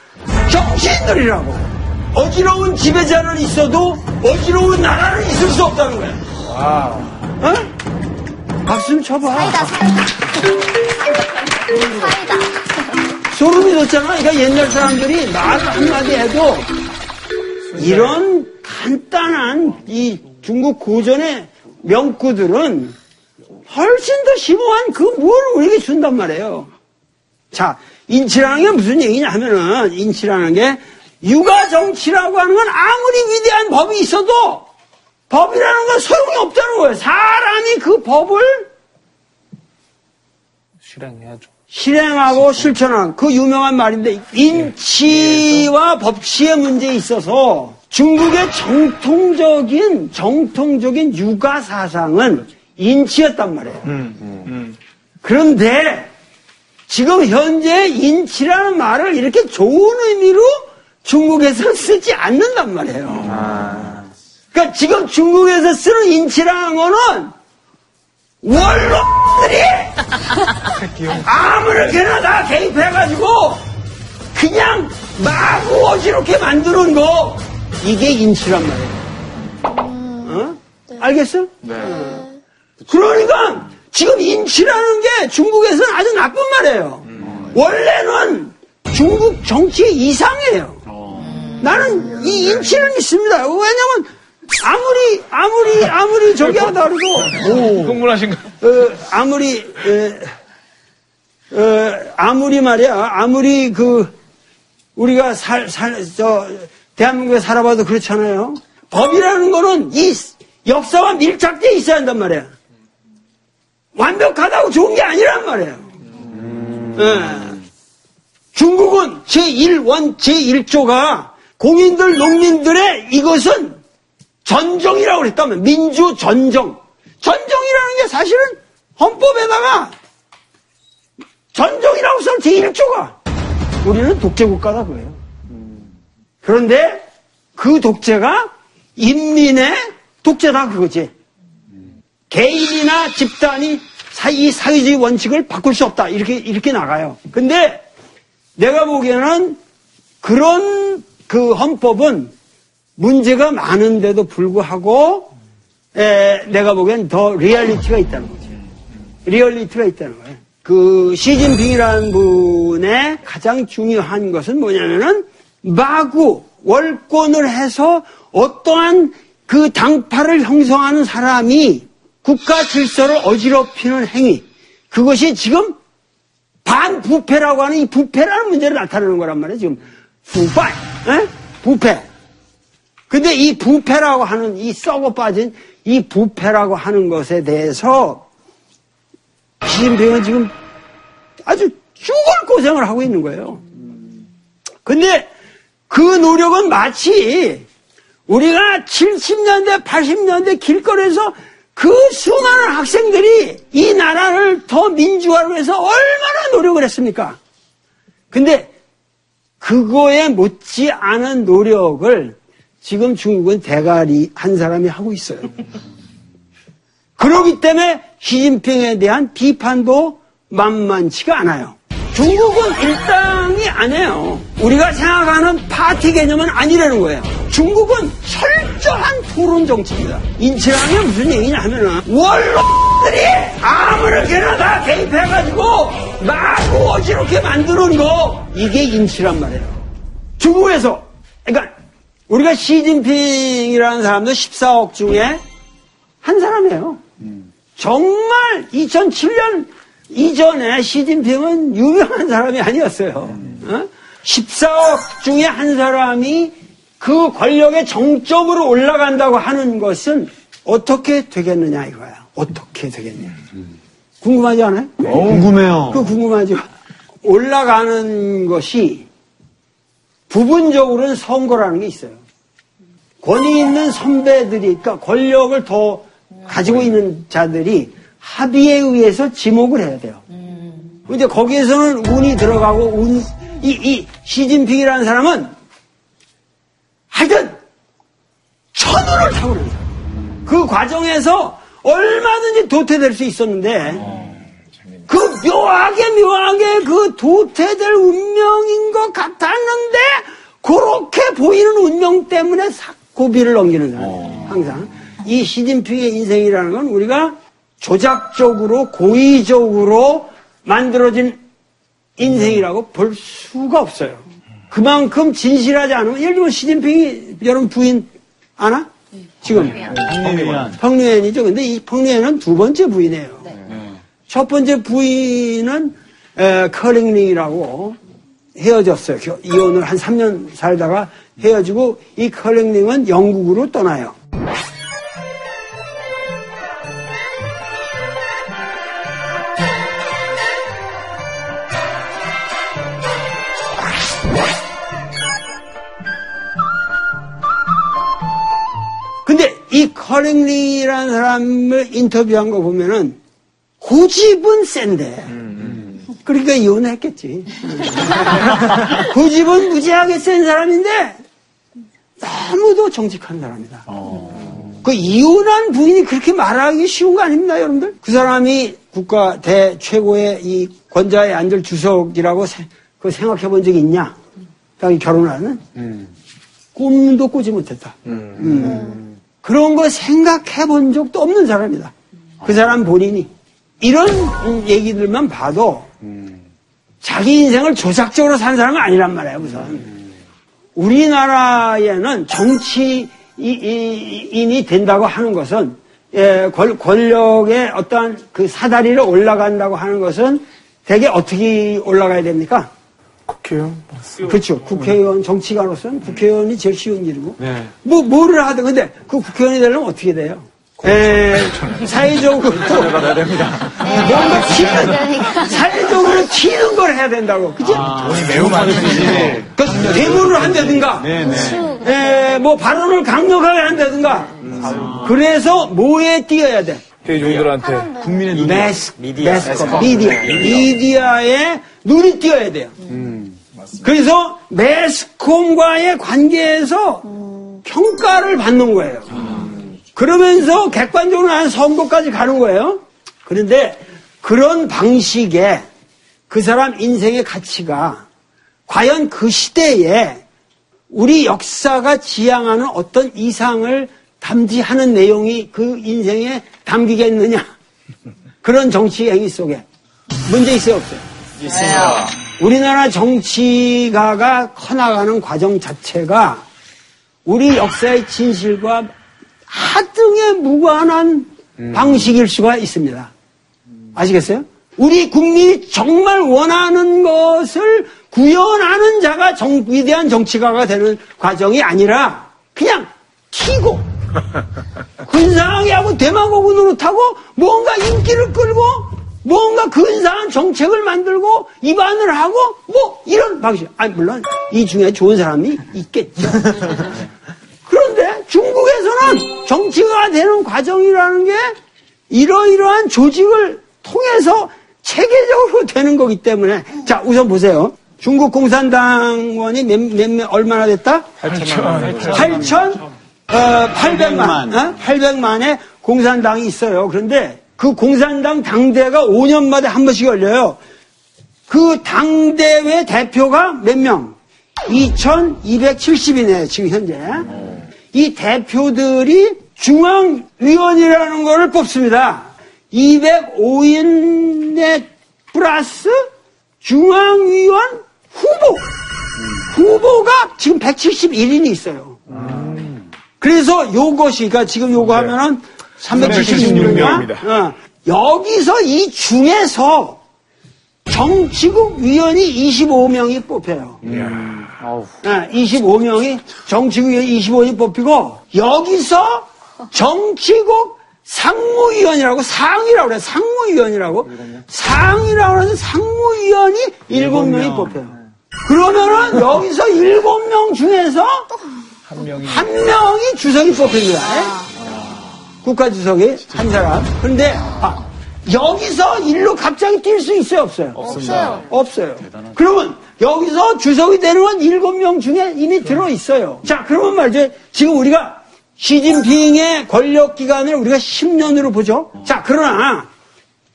[0.51, 1.73] 정치인들이라고.
[2.15, 6.11] 어지러운 지배자는 있어도 어지러운 나라는 있을 수 없다는 거야.
[6.51, 7.55] 어?
[8.67, 9.27] 박수 좀 쳐봐.
[9.35, 10.07] 사이다, 사이다.
[12.01, 12.62] 사이다.
[13.39, 14.17] 소름이 돋잖아.
[14.19, 16.57] 그러니까 옛날 사람들이 말 한마디 해도
[17.79, 21.49] 이런 간단한 이 중국 고전의
[21.83, 22.95] 명구들은
[23.75, 26.69] 훨씬 더 심오한 그 뭘 우리에게 준단 말이에요.
[27.51, 30.79] 자, 인치라는 게 무슨 얘기냐 하면은 인치라는 게
[31.23, 34.67] 유가 정치라고 하는 건 아무리 위대한 법이 있어도
[35.29, 36.95] 법이라는 건 소용이 없다는 거예요.
[36.95, 38.71] 사람이 그 법을
[40.81, 41.52] 실행해야죠.
[41.75, 53.55] 실행하고 실천하는 그 유명한 말인데 인치와 법치의 문제에 있어서 중국의 정통적인 정통적인 유가 사상은 인치였단
[53.55, 53.83] 말이에요.
[55.23, 56.11] 그런데
[56.89, 60.43] 지금 현재 인치라는 말을 이렇게 좋은 의미로
[61.05, 64.13] 중국에서 쓰지 않는단 말이에요.
[64.53, 67.31] 그러니까 지금 중국에서 쓰는 인치라는 거는
[68.43, 69.63] 원로들이
[71.25, 73.27] 아무렇게나 다 개입해가지고
[74.35, 77.37] 그냥 마구 어지럽게 만드는 거
[77.85, 78.93] 이게 인치란 말이에요.
[79.65, 80.57] 어?
[81.01, 81.47] 알겠어?
[81.61, 81.75] 네.
[82.91, 87.07] 그러니까 지금 인치라는 게 중국에서는 아주 나쁜 말이에요.
[87.55, 88.53] 원래는
[88.93, 90.83] 중국 정치의 이상이에요.
[91.63, 93.37] 나는 이 인치를 믿습니다.
[93.47, 94.05] 왜냐면
[94.65, 98.37] 아무리 아무리 아무리 저기 하다 그래도 흥분하신가?
[98.37, 98.69] 어,
[99.11, 100.21] 아무리 에,
[101.57, 104.13] 어, 아무리 말이야 아무리 그
[104.95, 106.47] 우리가 살 살 저
[106.97, 108.55] 대한민국에 살아봐도 그렇잖아요.
[108.91, 110.13] 법이라는 거는 이
[110.67, 112.47] 역사와 밀착돼 있어야 한단 말이야.
[113.97, 115.79] 완벽하다고 좋은 게 아니란 말이에요.
[116.99, 117.53] 예.
[118.55, 123.72] 중국은 제1원, 제1조가 공인들, 농민들의 이것은
[124.45, 126.81] 전정이라고 그랬다면, 민주 전정.
[127.21, 128.41] 전정이라는 게 사실은
[128.99, 129.91] 헌법에다가
[131.53, 133.87] 전정이라고 써 제1조가.
[133.87, 135.15] 우리는 독재국가다 그거예요.
[136.41, 137.03] 그런데
[137.55, 138.51] 그 독재가
[138.97, 139.75] 인민의
[140.23, 141.11] 독재다 그거지.
[142.29, 143.81] 개인이나 집단이
[144.33, 146.09] 이 사회주의 원칙을 바꿀 수 없다.
[146.09, 147.19] 이렇게, 이렇게 나가요.
[147.31, 147.83] 근데
[148.55, 149.59] 내가 보기에는
[150.21, 152.31] 그런 그 헌법은
[152.95, 155.31] 문제가 많은데도 불구하고
[155.97, 158.51] 에, 내가 보기엔 더 리얼리티가 있다는 거죠.
[159.27, 160.37] 리얼리티가 있다는 거예요.
[160.63, 165.25] 그 시진핑이라는 분의 가장 중요한 것은 뭐냐면은
[165.61, 169.13] 마구 월권을 해서 어떠한
[169.47, 171.89] 그 당파를 형성하는 사람이
[172.23, 174.45] 국가 질서를 어지럽히는 행위.
[174.89, 175.75] 그것이 지금
[176.65, 179.59] 반부패라고 하는 이 부패라는 문제를 나타내는 거란 말이에요.
[179.59, 179.79] 지금
[180.25, 180.61] 부패,
[181.11, 181.27] 에?
[181.63, 182.12] 부패.
[183.13, 188.27] 근데 이 부패라고 하는 이 썩어 빠진 이 부패라고 하는 것에 대해서
[189.67, 190.49] 시진핑은 지금
[191.45, 192.17] 아주 죽을
[192.49, 193.61] 고생을 하고 있는 거예요.
[194.83, 195.29] 근데
[195.89, 197.67] 그 노력은 마치
[198.29, 201.35] 우리가 70년대, 80년대 길거리에서
[201.75, 207.37] 그 수많은 학생들이 이 나라를 더 민주화를 위해서 얼마나 노력을 했습니까?
[208.31, 208.73] 근데
[209.59, 212.41] 그거에 못지 않은 노력을
[212.83, 215.39] 지금 중국은 대가리 한 사람이 하고 있어요.
[217.15, 220.19] 그러기 때문에 시진핑에 대한 비판도
[220.49, 221.77] 만만치가 않아요.
[222.15, 224.41] 중국은 일당이 아니에요.
[224.61, 227.23] 우리가 생각하는 파티 개념은 아니라는 거예요.
[227.51, 230.21] 중국은 철저한 토론 정치입니다.
[230.41, 233.25] 인치라는 게 무슨 얘기냐 하면은 원로들이
[233.63, 235.63] 아무렇게나 다 개입해가지고
[236.27, 239.63] 마구 어지럽게 만드는 거 이게 인치란 말이에요.
[240.39, 241.03] 중국에서
[241.45, 241.82] 그러니까
[242.33, 245.39] 우리가 시진핑이라는 사람도 14억 중에
[246.21, 246.97] 한 사람이에요.
[247.77, 249.67] 정말 2007년
[250.09, 253.37] 이전에 시진핑은 유명한 사람이 아니었어요.
[253.65, 253.89] 어?
[254.25, 256.53] 14억 중에 한 사람이
[256.99, 260.27] 그 권력의 정점으로 올라간다고 하는 것은
[260.65, 262.27] 어떻게 되겠느냐 이거야.
[262.35, 263.31] 어떻게 되겠냐.
[264.21, 264.89] 궁금하지 않아요?
[264.97, 265.91] 궁금해요.
[265.93, 266.57] 그 궁금하죠.
[267.25, 269.07] 올라가는 것이
[270.31, 272.22] 부분적으로는 선거라는 게 있어요.
[273.23, 276.03] 권위 있는 선배들이, 그러니까 권력을 더
[276.47, 280.21] 가지고 있는 자들이 합의에 의해서 지목을 해야 돼요.
[281.07, 283.23] 근데 거기에서는 운이 들어가고 운,
[283.63, 285.49] 이, 이 시진핑이라는 사람은
[287.09, 287.57] 하여튼
[288.73, 289.67] 천운을 타고 그래요.
[290.47, 294.21] 그 과정에서 얼마든지 도태될 수 있었는데
[295.07, 299.99] 그 묘하게 묘하게 그 도태될 운명인 것 같았는데
[300.63, 304.47] 그렇게 보이는 운명 때문에 사- 고비를 넘기는 거예요.
[304.49, 304.89] 항상
[305.27, 307.37] 이 시진핑의 인생이라는 건 우리가
[307.79, 310.29] 조작적으로 고의적으로
[310.65, 311.39] 만들어진
[312.19, 314.17] 인생이라고 볼 수가 없어요.
[314.71, 318.07] 그만큼 진실하지 않으면 예를 들면 시진핑이 여러분 부인
[318.57, 318.89] 아나?
[319.43, 319.71] 지금.
[320.81, 321.45] 펑류엔이죠.
[321.45, 323.43] 근데 이 펑류엔은 두 번째 부인이에요.
[324.29, 325.95] 첫 번째 부인은
[326.39, 327.97] 에, 커링링이라고
[328.57, 329.39] 헤어졌어요.
[329.43, 331.11] 이혼을 한 3년 살다가
[331.41, 334.15] 헤어지고 이 커링링은 영국으로 떠나요.
[349.25, 353.17] 근데 이 커링리라는 사람을 인터뷰한 거 보면은
[353.79, 355.52] 고집은 센데 음.
[356.25, 357.45] 그러니까 이혼했겠지.
[359.15, 361.17] 고집은 무지하게 센 사람인데
[362.21, 363.85] 너무도 정직한 사람이다.
[364.83, 367.97] 그 이혼한 부인이 그렇게 말하기 쉬운 거 아닙니다, 여러분들?
[368.01, 372.67] 그 사람이 국가 대 최고의 이 권좌에 앉을 주석이라고 세-
[372.99, 374.15] 그 생각해 본 적이 있냐?
[374.81, 375.59] 당연히 결혼하는?
[376.75, 377.95] 꿈도 꾸지 못했다.
[378.07, 379.19] 음.
[379.41, 381.93] 그런 거 생각해 본 적도 없는 사람이다.
[382.45, 383.27] 그 사람 본인이.
[383.81, 385.83] 이런 음, 얘기들만 봐도
[387.03, 389.93] 자기 인생을 조작적으로 산 사람은 아니란 말이에요, 우선.
[390.75, 393.09] 우리나라에는 정치인이
[394.67, 395.77] 된다고 하는 것은
[396.15, 400.45] 예, 권- 권력의 어떠한 그 사다리를 올라간다고 하는 것은
[400.85, 402.71] 대개 어떻게 올라가야 됩니까?
[403.25, 403.75] 국회의원.
[404.29, 404.61] 그렇죠.
[404.63, 407.35] 국회의원, 정치가로서는 국회의원이 제일 쉬운 일이고.
[407.39, 407.63] 네.
[407.83, 410.43] 뭐, 뭐를 하든, 근데 그 국회의원이 되려면 어떻게 돼요?
[410.85, 411.37] 에,
[411.87, 412.51] 사회적으로.
[412.51, 417.55] 뭔가 튀는, 사회적으로 튀는 걸 해야 된다고.
[417.55, 417.75] 그죠?
[418.29, 419.45] 매우 많으시지.
[419.57, 421.01] 그 대모를 한다든가.
[421.03, 421.37] 네네.
[421.87, 424.27] 에, 뭐 발언을 강력하게 한다든가.
[425.07, 426.79] 그래서 뭐에 뛰어야 돼?
[427.07, 428.47] 대중들한테 국민의 눈.
[428.47, 430.11] 매스, 매스컴, 미디어.
[430.23, 432.69] 미디어에 눈이 띄어야 돼요.
[433.85, 437.03] 그래서 매스컴과의 관계에서
[437.65, 439.01] 평가를 받는 거예요.
[439.95, 442.81] 그러면서 객관적으로 한 선거까지 가는 거예요.
[443.25, 443.79] 그런데
[444.21, 445.63] 그런 방식의
[446.29, 448.07] 그 사람 인생의 가치가
[448.67, 450.25] 과연 그 시대에
[450.89, 453.89] 우리 역사가 지향하는 어떤 이상을
[454.21, 457.45] 담지하는 내용이 그 인생에 담기겠느냐.
[458.41, 459.65] 그런 정치 행위 속에
[460.31, 461.01] 문제 있어요, 없어요?
[461.43, 462.07] 있습니다.
[462.41, 466.43] 우리나라 정치가가 커나가는 과정 자체가
[467.25, 468.89] 우리 역사의 진실과
[469.57, 471.27] 하등에 무관한
[471.75, 473.11] 방식일 수가 있습니다.
[473.95, 474.45] 아시겠어요?
[474.79, 482.87] 우리 국민이 정말 원하는 것을 구현하는 자가 정- 위대한 정치가가 되는 과정이 아니라 그냥
[483.31, 483.79] 튀고
[485.11, 486.99] 근사하게 하고 대마고구 노릇하고
[487.35, 488.61] 뭔가 인기를 끌고
[489.25, 492.35] 뭔가 근사한 정책을 만들고 입안을 하고
[492.67, 493.69] 뭐 이런 방식.
[493.77, 496.23] 아니 물론 이 중에 좋은 사람이 있겠죠.
[498.33, 501.33] 중국에서는 정치가 되는 과정이라는 게
[502.09, 504.49] 이러이러한 조직을 통해서
[504.81, 507.77] 체계적으로 되는 거기 때문에 자 우선 보세요.
[507.99, 511.05] 중국 공산당원이 몇, 몇, 몇 얼마나 됐다?
[512.01, 512.81] 8천
[513.29, 514.75] 어, 800만, 어?
[514.83, 516.89] 800만의 공산당이 있어요.
[516.89, 520.57] 그런데 그 공산당 당대가 5년마다 한 번씩 열려요.
[521.49, 524.15] 그 당대회 대표가 몇 명?
[524.69, 526.99] 2,270이네요, 지금 현재.
[527.93, 532.23] 이 대표들이 중앙위원이라는 거를 뽑습니다.
[532.73, 534.85] 205인의
[535.33, 535.89] 플러스
[536.61, 537.81] 중앙위원
[538.13, 538.57] 후보.
[539.55, 541.99] 후보가 지금 171인이 있어요.
[543.19, 545.41] 그래서 요것이, 그러니까 지금 요거 하면은
[545.81, 547.07] 376명.
[547.07, 547.27] 376명입니다.
[547.27, 547.55] 어,
[547.87, 550.01] 여기서 이 중에서
[550.91, 553.81] 정치국 위원이 25명이 뽑혀요.
[554.63, 554.87] 어,
[555.33, 559.27] 25명이 정치국 위원 25명이 뽑히고 여기서
[559.71, 564.09] 정치국 상무위원이라고 상이라고 그래 상무위원이라고
[564.47, 566.59] 상이라고 해서 상무위원이
[566.91, 568.03] 7명이 뽑혀요.
[568.49, 571.05] 그러면은 여기서 7명 중에서
[571.89, 573.99] 한 명이 한 명이 주석이 뽑힙니다.
[573.99, 574.23] 예?
[575.45, 576.85] 국가 주석이 한 사람.
[577.03, 577.85] 그런데 아,
[578.31, 580.73] 여기서 일로 갑자기 뛸 수 있어요, 없어요?
[580.77, 581.45] 없어요.
[581.51, 581.97] 없어요.
[582.35, 586.41] 그러면 여기서 주석이 되는 건 일곱 명 중에 이미 들어 있어요.
[586.47, 587.29] 자, 그러면 말이죠.
[587.51, 588.23] 지금 우리가
[588.57, 591.91] 시진핑의 권력 기간을 우리가 10년으로 보죠.
[592.07, 592.87] 자, 그러나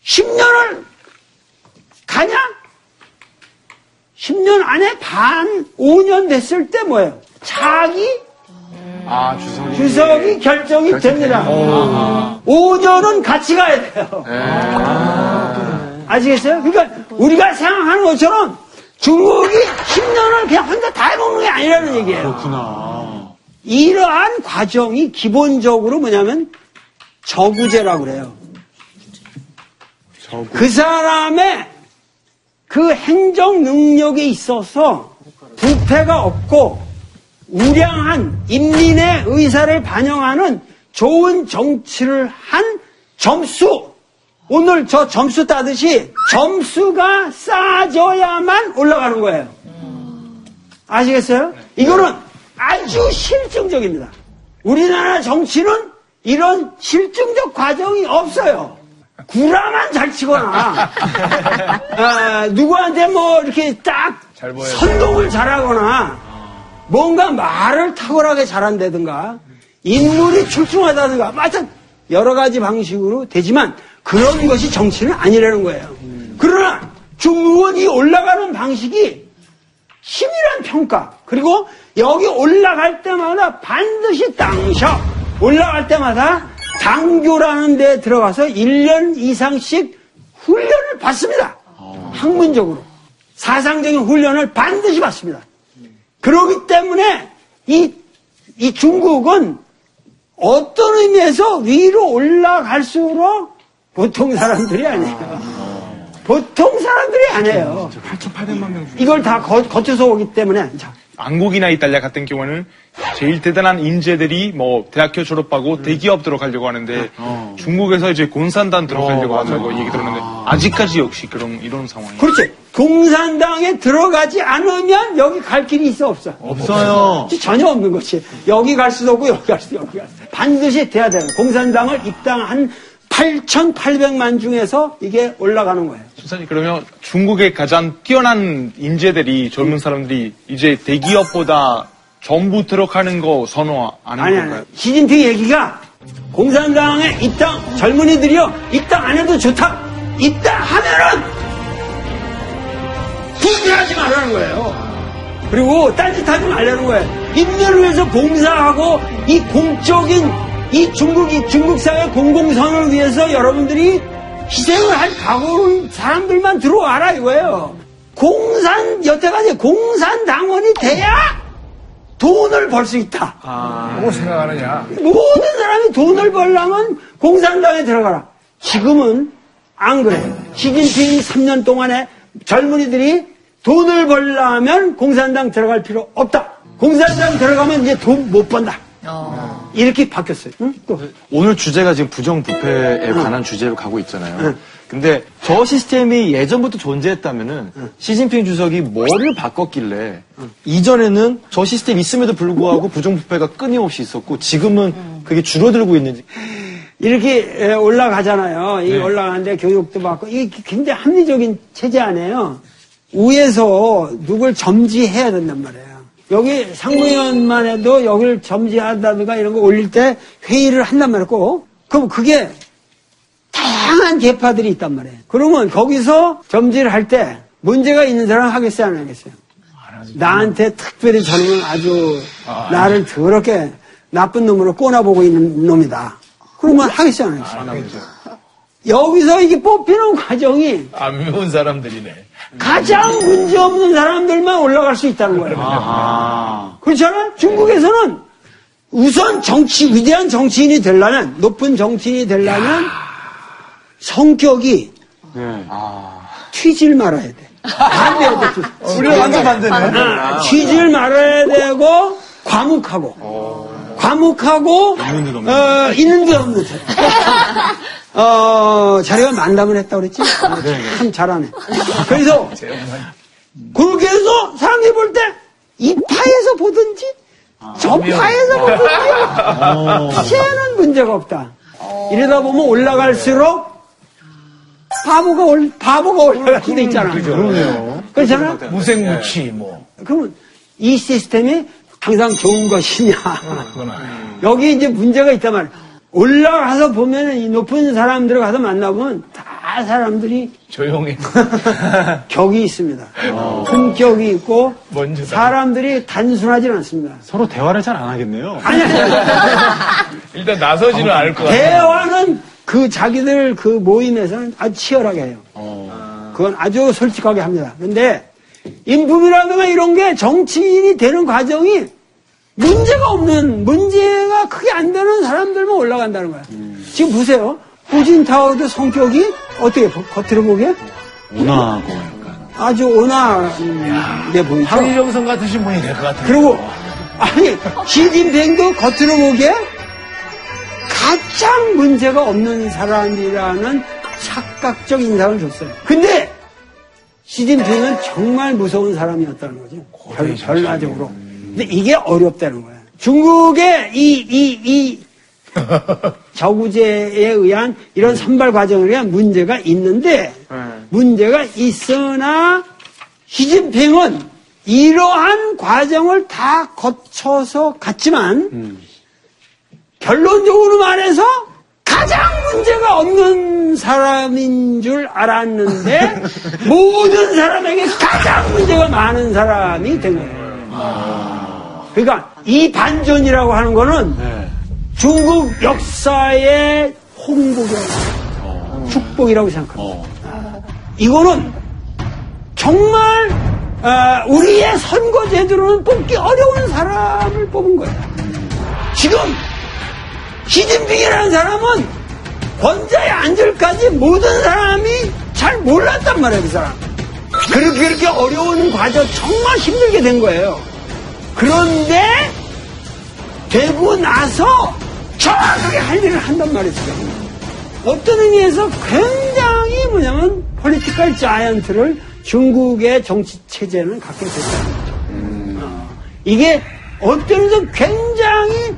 [0.04, 0.84] 10년을
[2.06, 2.36] 가냐?
[4.18, 7.22] 10년 안에 반, 5년 됐을 때 뭐예요?
[7.44, 8.06] 차기
[9.10, 9.76] 아, 주석이.
[9.78, 11.46] 주석이 결정이 됩니다.
[12.46, 14.26] 5년은 같이 가야 돼요.
[16.08, 16.62] 아 시겠어요?
[16.62, 18.58] 그러니까 우리가 생각하는 것처럼
[18.98, 22.22] 중국이 10년을 그냥 혼자 다 해먹는 게 아니라는 얘기예요.
[22.22, 23.32] 그렇구나.
[23.64, 26.52] 이러한 과정이 기본적으로 뭐냐면
[27.26, 28.34] 저구제라고 그래요.
[30.54, 31.66] 그 사람의
[32.68, 35.16] 그 행정 능력에 있어서
[35.58, 36.87] 부패가 없고
[37.50, 42.80] 우량한 인민의 의사를 반영하는 좋은 정치를 한
[43.18, 43.92] 점수.
[44.50, 49.48] 오늘 저 점수 따듯이 점수가 쌓아져야만 올라가는 거예요.
[50.88, 51.54] 아시겠어요?
[51.76, 52.14] 이거는
[52.58, 54.10] 아주 실증적입니다.
[54.64, 55.92] 우리나라 정치는
[56.24, 58.78] 이런 실증적 과정이 없어요.
[59.28, 60.90] 구라만 잘 치거나,
[61.98, 64.54] 아, 누구한테 뭐 이렇게 딱 잘.
[64.56, 66.18] 선동을 잘하거나,
[66.88, 69.40] 뭔가 말을 탁월하게 잘한다든가,
[69.84, 71.70] 인물이 출중하다든가, 하여튼
[72.10, 75.96] 여러 가지 방식으로 되지만 그런 것이 정치는 아니라는 거예요.
[76.38, 79.28] 그러나 중국은 이 올라가는 방식이
[80.04, 81.18] 치밀한 평가.
[81.26, 84.88] 그리고 여기 올라갈 때마다 반드시 당셔.
[85.42, 86.48] 올라갈 때마다
[86.80, 90.00] 당교라는 데 들어가서 1년 이상씩
[90.36, 91.58] 훈련을 받습니다.
[92.14, 92.82] 학문적으로.
[93.36, 95.42] 사상적인 훈련을 반드시 받습니다.
[96.28, 97.32] 그렇기 때문에
[97.68, 97.94] 이,
[98.58, 99.58] 이 중국은
[100.36, 103.58] 어떤 의미에서 위로 올라갈수록
[103.94, 105.40] 보통 사람들이 아니에요.
[106.26, 107.90] 보통 사람들이 아니에요.
[108.12, 108.86] 8,800만 명.
[108.98, 112.66] 이걸 다 거, 거쳐서 오기 때문에 자, 한국이나 이탈리아 같은 경우는
[113.16, 117.10] 제일 대단한 인재들이 뭐 대학교 졸업하고 대기업 들어가려고 하는데
[117.58, 122.20] 중국에서 이제 공산당 들어가려고 한다고 얘기 들었는데 아직까지 역시 그런 이런 상황이에요.
[122.20, 122.52] 그렇지.
[122.74, 126.36] 공산당에 들어가지 않으면 여기 갈 길이 있어 없어?
[126.40, 127.28] 없어요.
[127.42, 130.36] 전혀 없는 것이 여기 갈 수도 없고 여기 갈 수도 없고 여기 갈 수도 없고.
[130.36, 132.72] 반드시 돼야 되는 공산당을 입당한
[133.10, 136.04] 8,800만 중에서 이게 올라가는 거예요.
[136.16, 141.88] 수사님 그러면 중국의 가장 뛰어난 인재들이 젊은 사람들이 이제 대기업보다
[142.22, 144.66] 전부 들어가는 거 선호 안 아니, 하는 아니, 건가요?
[144.76, 145.82] 시진핑 얘기가
[146.32, 149.80] 공산당에 입당, 젊은이들이요, 입당 안 해도 좋다.
[150.20, 151.24] 입당하면은
[153.40, 154.88] 분별하지 말라는 거예요.
[155.52, 157.34] 그리고 딴짓하지 말라는 거예요.
[157.36, 160.30] 인면을 위해서 봉사하고 이 공적인
[160.72, 164.02] 이 중국이 중국 사회 공공선을 위해서 여러분들이
[164.50, 167.76] 희생을 할 각오를 사람들만 들어와라 이거예요.
[168.16, 171.16] 공산 여태까지 공산 당원이 돼야
[172.18, 173.36] 돈을 벌 수 있다.
[174.02, 174.88] 뭐 생각하느냐?
[175.02, 178.26] 모든 사람이 돈을 벌려면 공산당에 들어가라.
[178.60, 179.32] 지금은
[179.76, 180.36] 안 그래요.
[180.56, 182.08] 시진핑이 3년 동안에
[182.46, 183.26] 젊은이들이
[183.64, 186.54] 돈을 벌려면 공산당 들어갈 필요 없다.
[186.80, 188.78] 공산당 들어가면 이제 돈 못 번다.
[189.78, 190.54] 이렇게 바뀌었어요.
[190.62, 190.74] 응?
[190.88, 191.00] 또.
[191.32, 194.56] 오늘 주제가 지금 부정부패에 관한 주제로 가고 있잖아요.
[194.88, 200.24] 근데 저 시스템이 예전부터 존재했다면은 시진핑 주석이 뭐를 바꿨길래
[200.66, 204.94] 이전에는 저 시스템 있음에도 불구하고 부정부패가 끊임없이 있었고 지금은
[205.26, 206.24] 그게 줄어들고 있는지
[207.00, 208.88] 이렇게 에, 올라가잖아요.
[208.88, 212.60] 이 올라가는데 교육도 받고 이게 굉장히 합리적인 체제 아니에요.
[213.14, 215.97] 위에서 누굴 점지해야 된단 말이에요.
[216.32, 220.18] 여기 상무위원만 해도 여기를 점지한다든가 이런 거 올릴 때
[220.50, 221.28] 회의를 한단 말이에요.
[221.28, 221.68] 꼭.
[221.88, 222.50] 그럼 그게
[223.52, 225.18] 다양한 계파들이 있단 말이에요.
[225.28, 229.34] 그러면 거기서 점지를 할 때 문제가 있는 사람 하겠어요, 안 하겠어요?
[230.14, 232.22] 나한테 특별히 저는 아주
[232.72, 233.72] 나를 더럽게
[234.10, 236.18] 나쁜 놈으로 꼬나보고 있는 놈이다.
[236.60, 238.02] 그러면 하겠어요, 안 하겠어요?
[238.86, 242.26] 여기서 이게 뽑히는 과정이 안 배운 사람들이네.
[242.58, 245.58] 가장 문제 없는 사람들만 올라갈 수 있다는 거예요.
[246.82, 247.32] 그렇잖아요?
[247.38, 248.18] 중국에서는
[248.92, 252.86] 우선 정치, 위대한 정치인이 되려면, 높은 정치인이 되려면
[254.00, 254.94] 성격이
[256.52, 257.36] 튀질 말아야 돼.
[257.64, 258.48] 반대야 돼.
[258.98, 259.76] 우리가 완전 반대네.
[260.00, 263.76] 아, 튀질 말아야 되고, 과묵하고.
[263.98, 264.98] 과묵하고,
[265.52, 267.76] 어, 있는 데 없는 사람.
[268.20, 270.22] 어, 자기가 만담을 했다고 그랬지?
[270.98, 271.52] 참 잘하네.
[272.10, 272.50] 그래서,
[273.76, 275.20] 그렇게 해서 사람들이 볼 때,
[275.78, 277.06] 이 파에서 보든지,
[277.80, 281.52] 저 파에서 보든지, 쟤는 문제가 없다.
[282.12, 283.68] 이러다 보면 올라갈수록,
[285.06, 287.12] 바보가 올, 바보가 올라갈 수도 있잖아.
[287.14, 288.04] 그러네요.
[288.14, 288.54] 그렇잖아?
[288.72, 289.86] 무생무치, 뭐.
[290.04, 290.34] 그러면
[290.80, 291.66] 이 시스템이
[292.00, 293.16] 항상 좋은 것이냐.
[293.76, 294.40] 아니에요.
[294.44, 295.87] 여기 이제 문제가 있단 말이야.
[296.12, 301.16] 올라가서 보면은 이 높은 사람들 가서 만나보면 다 사람들이 조용히.
[302.30, 303.06] 격이 있습니다.
[303.68, 307.16] 품격이 있고 먼저 다- 사람들이 단순하지 않습니다.
[307.22, 308.60] 서로 대화를 잘 안 하겠네요.
[308.64, 309.12] 아니, 아니,
[310.34, 311.60] 일단 나서지는 않을 것 같아요.
[311.60, 315.38] 대화는 그 자기들 그 모임에서는 아주 치열하게 해요.
[316.34, 317.74] 그건 아주 솔직하게 합니다.
[317.80, 318.30] 근데
[318.86, 321.86] 인품이라든가 이런 게 정치인이 되는 과정이
[322.68, 326.42] 문제가 없는, 문제가 크게 안 되는 사람들만 올라간다는 거야.
[326.92, 327.60] 지금 보세요.
[327.86, 329.32] 후진타워도 성격이
[329.62, 330.74] 어떻게, 보- 겉으로 보기에?
[331.36, 332.48] 온화하고 약간.
[332.58, 334.66] 아주 온화해 보이죠.
[334.70, 336.26] 황희정선 같으신 분이 될 것 같아요.
[336.26, 336.58] 그리고
[337.20, 337.56] 아니
[337.86, 339.54] 시진핑도 겉으로 보기에
[340.90, 343.84] 가장 문제가 없는 사람이라는
[344.24, 345.70] 착각적 인상을 줬어요.
[345.86, 346.32] 근데
[347.26, 349.76] 시진핑은 정말 무서운 사람이었다는 거죠.
[350.16, 351.12] 결, 결과적으로.
[351.58, 352.78] 근데 이게 어렵다는 거예요.
[353.00, 355.00] 중국의 이, 이, 이
[356.36, 360.32] 저구제에 의한 이런 선발 과정에 의한 문제가 있는데
[360.90, 362.64] 문제가 있으나
[363.26, 364.22] 시진핑은
[364.66, 368.78] 이러한 과정을 다 거쳐서 갔지만
[370.00, 371.24] 결론적으로 말해서
[371.84, 372.22] 가장
[372.54, 376.22] 문제가 없는 사람인 줄 알았는데
[376.68, 381.47] 모든 사람에게 가장 문제가 많은 사람이 된 거예요.
[381.98, 384.16] 그러니까 이 반전이라고 하는 거는
[384.96, 386.94] 중국 역사의
[387.28, 390.08] 홍복이라고 축복이라고 생각합니다.
[390.98, 391.52] 이거는
[392.56, 393.32] 정말
[393.82, 397.96] 아, 우리의 선거 제도로는 뽑기 어려운 사람을 뽑은 거예요.
[398.96, 399.18] 지금
[400.48, 401.88] 시진핑이라는 사람은
[402.62, 404.90] 권좌에 앉을까지 모든 사람이
[405.34, 406.74] 잘 몰랐단 말이에요, 그 사람.
[407.52, 410.60] 그렇게 그렇게 어려운 과정 정말 힘들게 된 거예요.
[411.38, 412.02] 그런데
[413.50, 414.46] 되고 나서
[415.20, 416.82] 정확하게 할 일을 한단 말이죠.
[417.86, 425.66] 어떤 의미에서 굉장히 뭐냐면 political giant를 중국의 정치 체제는 갖게 됐다는 거죠.
[425.66, 425.90] 어,
[426.26, 426.62] 이게
[427.00, 428.76] 어떤 의미에서 굉장히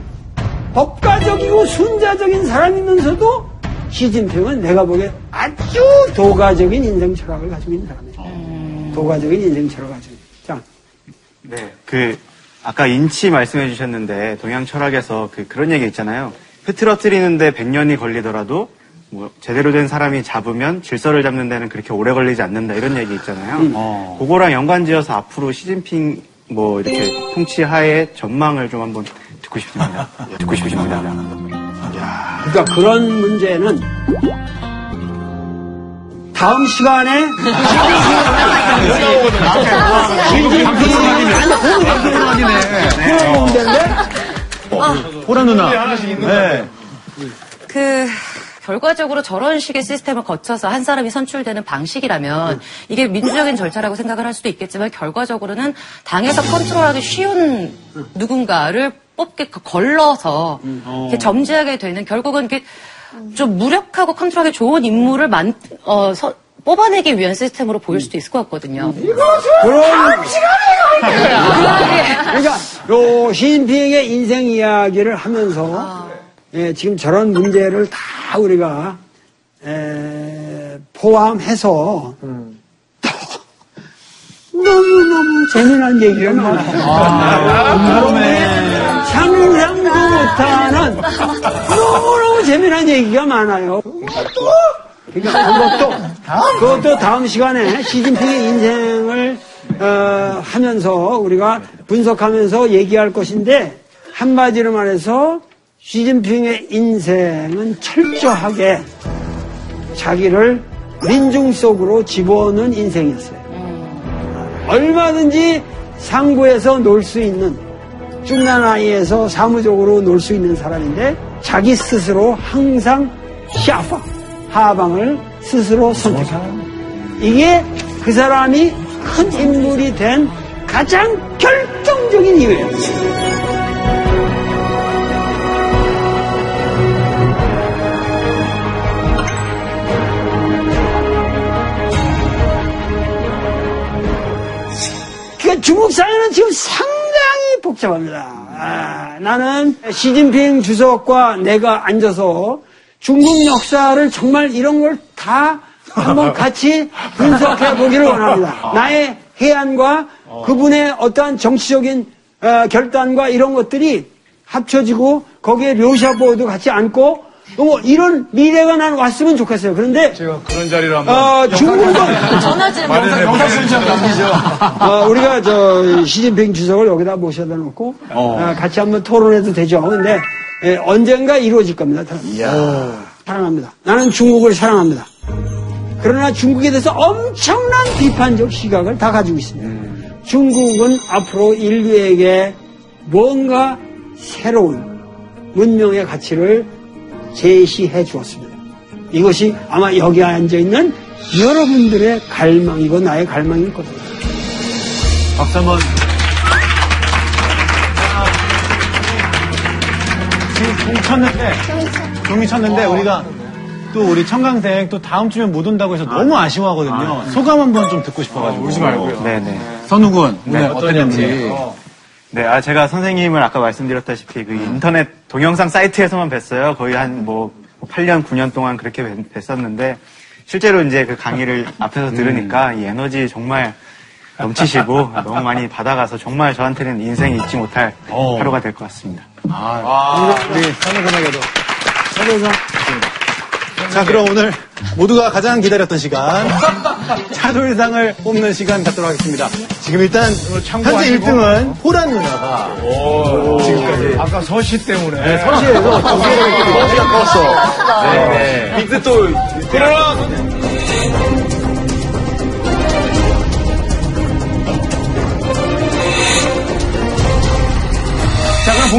[0.74, 3.50] 법가적이고 순자적인 사람이면서도
[3.90, 5.82] 시진핑은 내가 보기에 아주
[6.14, 8.94] 도가적인 인생 철학을 가지고 있는 사람이에요.
[8.94, 10.26] 도가적인 인생 철학을 가지고 있는.
[10.46, 10.62] 자,
[11.42, 12.18] 네, 그
[12.64, 16.34] 아까 인치 말씀해 주셨는데 동양 철학에서 그 그런 얘기 있잖아요.
[16.66, 18.70] 흐트러뜨리는데 100년이 걸리더라도
[19.12, 24.18] 뭐 제대로 된 사람이 잡으면 질서를 잡는 데는 그렇게 오래 걸리지 않는다 이런 얘기 있잖아요.
[24.20, 29.06] 그거랑 연관지어서 앞으로 시진핑 뭐 이렇게 통치 하에 전망을 좀 한번
[29.42, 30.08] 듣고 싶습니다.
[30.32, 31.02] 예, 듣고 싶습니다.
[32.44, 33.80] 그러니까 그런 문제는
[36.40, 37.26] 다음 시간에
[45.28, 45.70] 호라 누나.
[46.28, 46.68] 네.
[47.68, 48.08] 그
[48.64, 54.48] 결과적으로 저런 식의 시스템을 거쳐서 한 사람이 선출되는 방식이라면 이게 민주적인 절차라고 생각을 할 수도
[54.50, 55.74] 있겠지만 결과적으로는
[56.04, 57.78] 당에서 컨트롤하기 쉬운
[58.16, 62.64] 누군가를 뽑게 걸러서 이렇게 점지하게 되는 결국은 이게
[63.36, 65.54] 좀 무력하고 컨트롤하기 좋은 인물을 만,
[65.84, 66.34] 어, 서-
[66.66, 68.94] 뽑아내기 위한 시스템으로 보일 수도 있을 것 같거든요.
[68.94, 69.18] 그런
[72.26, 72.58] 그러니까
[72.90, 76.10] 요 시진핑의 인생 이야기를 하면서
[76.54, 78.98] 예, 지금 저런 문제를 다 우리가
[79.66, 82.54] 에, 포함해서 또
[84.64, 86.82] 너무너무 재미난 얘기가 많아요.
[89.06, 91.02] 상상도 못하는
[92.44, 93.82] 재미난 얘기가 많아요.
[95.14, 95.92] 그러니까 그것도
[96.60, 99.38] 그것도 다음 시간에 시진핑의 인생을
[99.80, 103.78] 어, 하면서 우리가 분석하면서 얘기할 것인데
[104.14, 105.42] 한마디로 말해서
[105.80, 108.82] 시진핑의 인생은 철저하게
[109.96, 110.62] 자기를
[111.08, 113.40] 민중 속으로 집어넣은 인생이었어요.
[114.68, 115.64] 얼마든지
[115.98, 117.58] 상부에서 놀 수 있는
[118.26, 123.10] 중난 아이에서 사무적으로 놀 수 있는 사람인데 자기 스스로 항상
[123.66, 124.02] 샤파
[124.50, 126.70] 하방을 스스로 선택합니다.
[127.22, 127.64] 이게
[128.04, 128.72] 그 사람이
[129.04, 130.30] 큰 인물이 된
[130.68, 132.70] 가장 결정적인 이유예요.
[145.40, 148.49] 그러니까 중국 사회는 지금 상당히 복잡합니다.
[148.62, 152.60] 아, 나는 시진핑 주석과 내가 앉아서
[153.00, 155.60] 중국 역사를 정말 이런 걸 다
[155.92, 158.72] 한번 같이 분석해 보기를 원합니다.
[158.74, 160.08] 나의 해안과
[160.46, 162.06] 그분의 어떠한 정치적인
[162.42, 164.06] 어, 결단과 이런 것들이
[164.46, 167.24] 합쳐지고 거기에 료샤보도 같이 앉고
[167.58, 169.76] 뭐 이런 미래가 난 왔으면 좋겠어요.
[169.76, 171.16] 그런데 제가 그런 한번.
[171.16, 171.94] 어, 중국은
[172.42, 174.86] 전화질 마련해 보겠습니다.
[174.86, 179.82] 어, 우리가 저 시진핑 주석을 여기다 모셔다 놓고 어, 같이 한번 토론해도 되죠.
[179.82, 180.20] 근데
[180.64, 182.04] 예, 언젠가 이루어질 겁니다.
[182.46, 183.74] 어, 사랑합니다.
[183.84, 185.06] 나는 중국을 사랑합니다.
[186.02, 189.90] 그러나 중국에 대해서 엄청난 비판적 시각을 다 가지고 있습니다.
[190.24, 192.54] 중국은 앞으로 인류에게
[193.06, 193.78] 뭔가
[194.18, 195.00] 새로운
[195.54, 196.66] 문명의 가치를
[197.36, 198.58] 제시해 주었습니다.
[199.12, 200.94] 이것이 아마 여기 앉아 있는
[201.40, 204.04] 여러분들의 갈망이고 나의 갈망일 겁니다.
[205.38, 205.80] 박수 한번.
[210.56, 211.54] 지금 종 쳤는데,
[212.28, 213.24] 종이 쳤는데, 우리가
[213.94, 217.24] 또 우리 청강생 또 다음 주면 못 온다고 해서 너무 아쉬워하거든요.
[217.32, 218.66] 소감 한번 좀 듣고 싶어가지고.
[218.66, 219.24] 울지 말고요.
[219.24, 219.60] 네네.
[219.88, 221.52] 선우군, 네, 오늘 어떠냐지.
[222.32, 222.32] 어.
[222.32, 226.78] 네, 아, 제가 선생님을 아까 말씀드렸다시피 그 인터넷 동영상 사이트에서만 뵀어요.
[226.78, 227.52] 거의 한 뭐
[227.88, 229.96] 8년, 9년 동안 그렇게 뵀- 뵀었는데
[230.46, 233.74] 실제로 이제 그 강의를 앞에서 들으니까 이 에너지 정말
[234.38, 237.94] 넘치시고 너무 많이 받아가서 정말 저한테는 인생에 잊지 못할
[238.38, 239.24] 하루가 될 것 같습니다.
[239.50, 241.40] 아, 우리 선우군에게도.
[242.16, 242.52] 선우군.
[243.92, 244.52] 자, 그럼 오늘
[244.98, 246.48] 모두가 가장 기다렸던 시간.
[247.32, 249.48] 차돌상을 뽑는 시간 갖도록 하겠습니다.
[249.82, 251.26] 지금 일단, 현재 참고하시고.
[251.26, 252.76] 1등은 호란 누나가
[253.64, 254.16] 지금까지.
[254.18, 255.22] 아까 서시 때문에.
[255.22, 258.12] 네, 서시에서 두 개를 때문에 서시가 컸어.
[258.14, 258.76] 네, 네.
[258.78, 259.28] 빅스 또
[259.72, 260.49] 그럼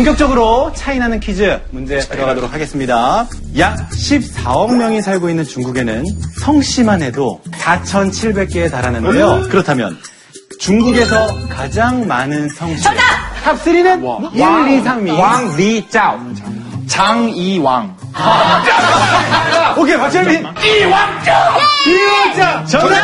[0.01, 3.27] 본격적으로 차이나는 퀴즈 문제 들어가도록 하겠습니다.
[3.59, 6.07] 약 14억 명이 살고 있는 중국에는
[6.41, 9.49] 성씨만 해도 4,700개에 달하는데요.
[9.51, 9.99] 그렇다면
[10.59, 12.83] 중국에서 가장 많은 성씨.
[13.45, 15.19] 탑3는 1, 2, 3위.
[15.19, 16.19] 왕리 짜오
[16.87, 17.97] 장이왕
[19.77, 20.47] 오케이, 박철민.
[20.65, 21.59] 이왕자!
[21.87, 22.65] 이왕자!
[22.65, 23.03] 정답!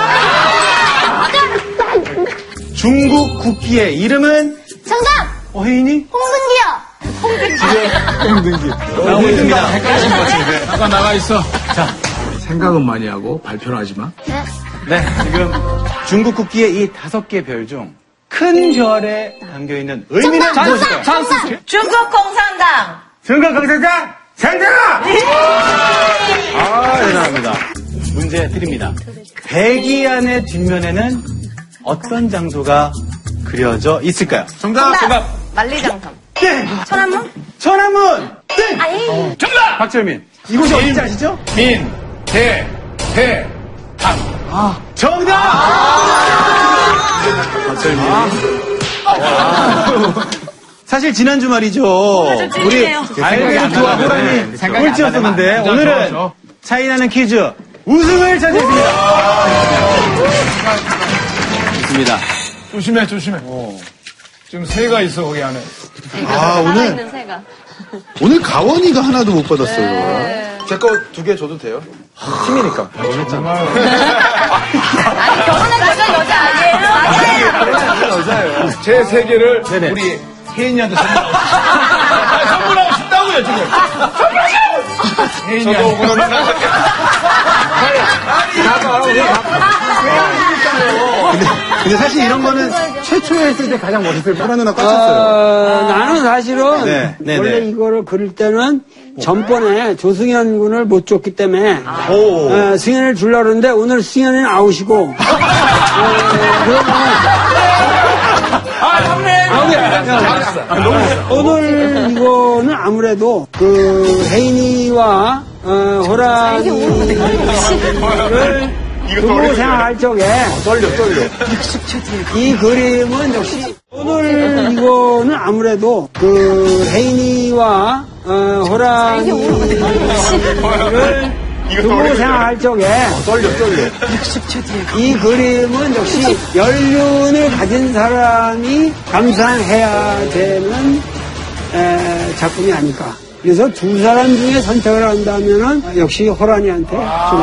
[2.74, 4.56] 중국 국기의 이름은?
[4.88, 5.36] 정답!
[5.52, 6.06] 어, 혜인이?
[6.12, 6.85] 홍근기요.
[7.02, 8.68] 홍등기.
[8.68, 9.66] 나오고 있습니다.
[9.68, 10.66] 헷갈리신 것 같은데.
[10.68, 11.42] 아까 나가 있어.
[11.74, 11.86] 자,
[12.40, 14.10] 생각은 많이 하고 발표는 하지 마.
[14.26, 14.42] 네.
[14.88, 15.52] 네, 지금
[16.06, 17.94] 중국 국기의 이 다섯 개 별 중
[18.28, 21.02] 큰 별에 담겨 있는 의미는 무엇일까요?
[21.64, 23.00] 중국 공산당.
[23.24, 24.66] 중국 공산당 정답!
[26.58, 27.52] 아, 대단합니다.
[28.14, 28.92] 문제 드립니다.
[29.44, 31.22] 배기안의 뒷면에는
[31.84, 32.92] 어떤 장소가
[33.44, 34.44] 그려져 있을까요?
[34.58, 34.98] 정답!
[34.98, 35.24] 정답!
[35.54, 36.12] 만리장성.
[36.40, 36.68] 땡!
[36.86, 37.30] 천안문?
[37.58, 38.30] 천안문!
[38.48, 38.80] 땡!
[38.80, 39.36] 아니.
[39.38, 39.78] 정답!
[39.78, 40.22] 박철민.
[40.48, 41.38] 이곳이 어딘지 아시죠?
[41.54, 41.90] 민,
[42.24, 42.66] 대,
[43.14, 43.46] 대,
[43.96, 44.16] 당.
[44.50, 45.34] 아, 정답!
[47.68, 48.04] 박철민.
[50.84, 51.82] 사실 지난 주 말이죠.
[51.82, 53.04] 좀 우리 찔리네요.
[53.20, 55.68] 알베르트와 호랑이 생각이 안 꼴찌였었는데 나네.
[55.68, 56.32] 오늘은 저,
[56.62, 57.52] 차이나는 퀴즈
[57.84, 58.90] 우승을 차지했습니다.
[61.82, 62.18] 좋습니다.
[62.70, 63.38] 조심해, 조심해.
[64.56, 65.60] 지금 새가 있어, 거기 안에.
[66.28, 67.40] 아, 오늘, 새가.
[68.22, 70.56] 오늘 가원이가 하나도 못 받았어요.
[70.66, 71.82] 제 거 두 개 줘도 돼요?
[72.46, 72.88] 팀이니까
[73.28, 73.54] 정말.
[73.68, 76.78] 아니, 결혼한 여자 여자 아니에요?
[78.18, 79.90] 여자예요 제 세계를 네네.
[79.90, 80.18] 우리
[80.56, 81.60] 혜인이한테 선물하고 싶다.
[82.32, 83.58] 아니, 선물하고 싶다고요, 지금.
[84.16, 85.46] 선물하고!
[85.48, 85.94] 혜인이한테.
[91.32, 91.46] 근데,
[91.86, 92.68] 근데 사실 이런 거는
[93.04, 95.20] 최초에 했을 때 가장 멋있을 뻔 누나 꽂혔어요.
[95.20, 97.68] 어, 나는 사실은 네, 네, 원래 네.
[97.68, 98.80] 이거를 그릴 때는
[99.20, 102.50] 전번에 조승현 군을 못 줬기 때문에 오.
[102.50, 105.16] 어, 승현을 주려고 그러는데 오늘 승현이는 아웃이고 어.
[111.30, 116.76] 오늘 이거는 아무래도 그 혜인이와 어, 호랑이를
[119.14, 120.24] 두고 생각할 적에
[120.64, 121.22] 떨려 떨려.
[122.34, 129.38] 이 그림은 역시 오늘 이거는 아무래도 그 혜인이와 어, 호랑이를
[131.82, 132.86] 두고 생각할 적에
[133.24, 133.86] 떨려 떨려.
[134.96, 141.02] 이 그림은 역시 연륜을 가진 사람이 감상해야 되는
[141.74, 143.14] 에, 작품이 아닐까.
[143.42, 147.42] 그래서 두 사람 중에 선택을 한다면 은 역시 호랑이한테 좀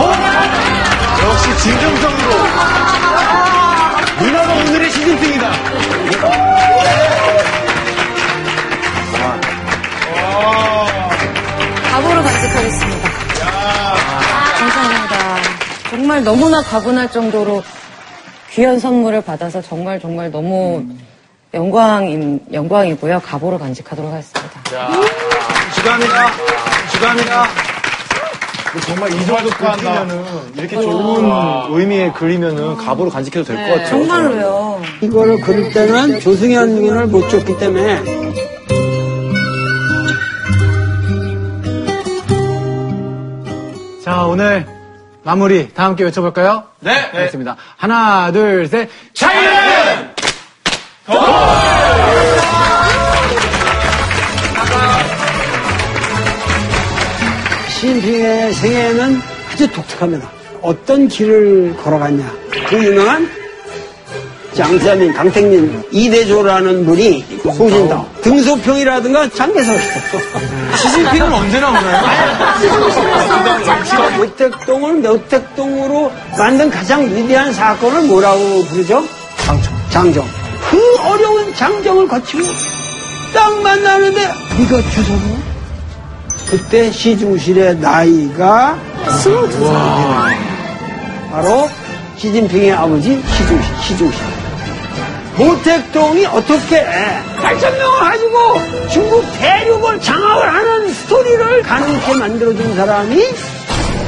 [1.23, 2.33] 역시 진정성으로.
[4.19, 5.51] 누나가 오늘의 시즌핑이다.
[11.91, 13.09] 가보로 간직하겠습니다.
[14.59, 15.15] 감사합니다.
[15.89, 17.63] 정말 너무나 가분할 정도로
[18.51, 20.83] 귀한 선물을 받아서 정말 정말 너무
[21.53, 23.21] 영광인, 영광이고요.
[23.21, 24.61] 가보로 간직하도록 하겠습니다.
[25.75, 26.31] 주감이다
[26.91, 27.62] 주감이다
[28.81, 30.23] 정말 이 정도 그리면은
[30.55, 31.31] 이렇게 좋은
[31.77, 33.87] 의미의 그리면은 가보로 간직해도 될 것 같아요.
[33.89, 34.81] 정말로요.
[35.01, 38.01] 이거를 그릴 때는 조승현 군을 못 줬기 때문에
[44.03, 44.67] 자, 오늘
[45.23, 46.63] 마무리 다 함께 외쳐볼까요?
[46.81, 46.91] 네.
[47.13, 47.55] 알겠습니다.
[47.77, 48.89] 하나, 둘, 셋.
[49.13, 50.13] 차이는!
[57.83, 59.21] 시진핑의 생애는
[59.51, 60.29] 아주 독특합니다.
[60.61, 62.31] 어떤 길을 걸어갔냐.
[62.69, 63.29] 그 유명한
[64.53, 68.05] 장사민, 강택민, 이대조라는 분이 소신다.
[68.21, 69.75] 등소평이라든가 장개석.
[70.81, 72.03] 시진핑은 언제 나오나요?
[74.17, 79.03] 모택동을 묘택동으로 만든 가장 위대한 사건을 뭐라고 부르죠?
[79.39, 79.73] 장정.
[79.89, 80.25] 장정.
[80.69, 82.43] 그 어려운 장정을 거치고
[83.33, 85.52] 딱 만나는데 네가 주소고
[86.53, 88.77] 그때 시중실의 나이가
[89.23, 90.37] 스물두 살
[91.31, 91.67] 바로
[92.15, 94.21] 시진핑의 아버지 시중실 시중실
[95.35, 96.85] 모택동이 어떻게
[97.41, 103.23] 8천명을 가지고 중국 대륙을 장악을 하는 스토리를 가능케 만들어준 사람이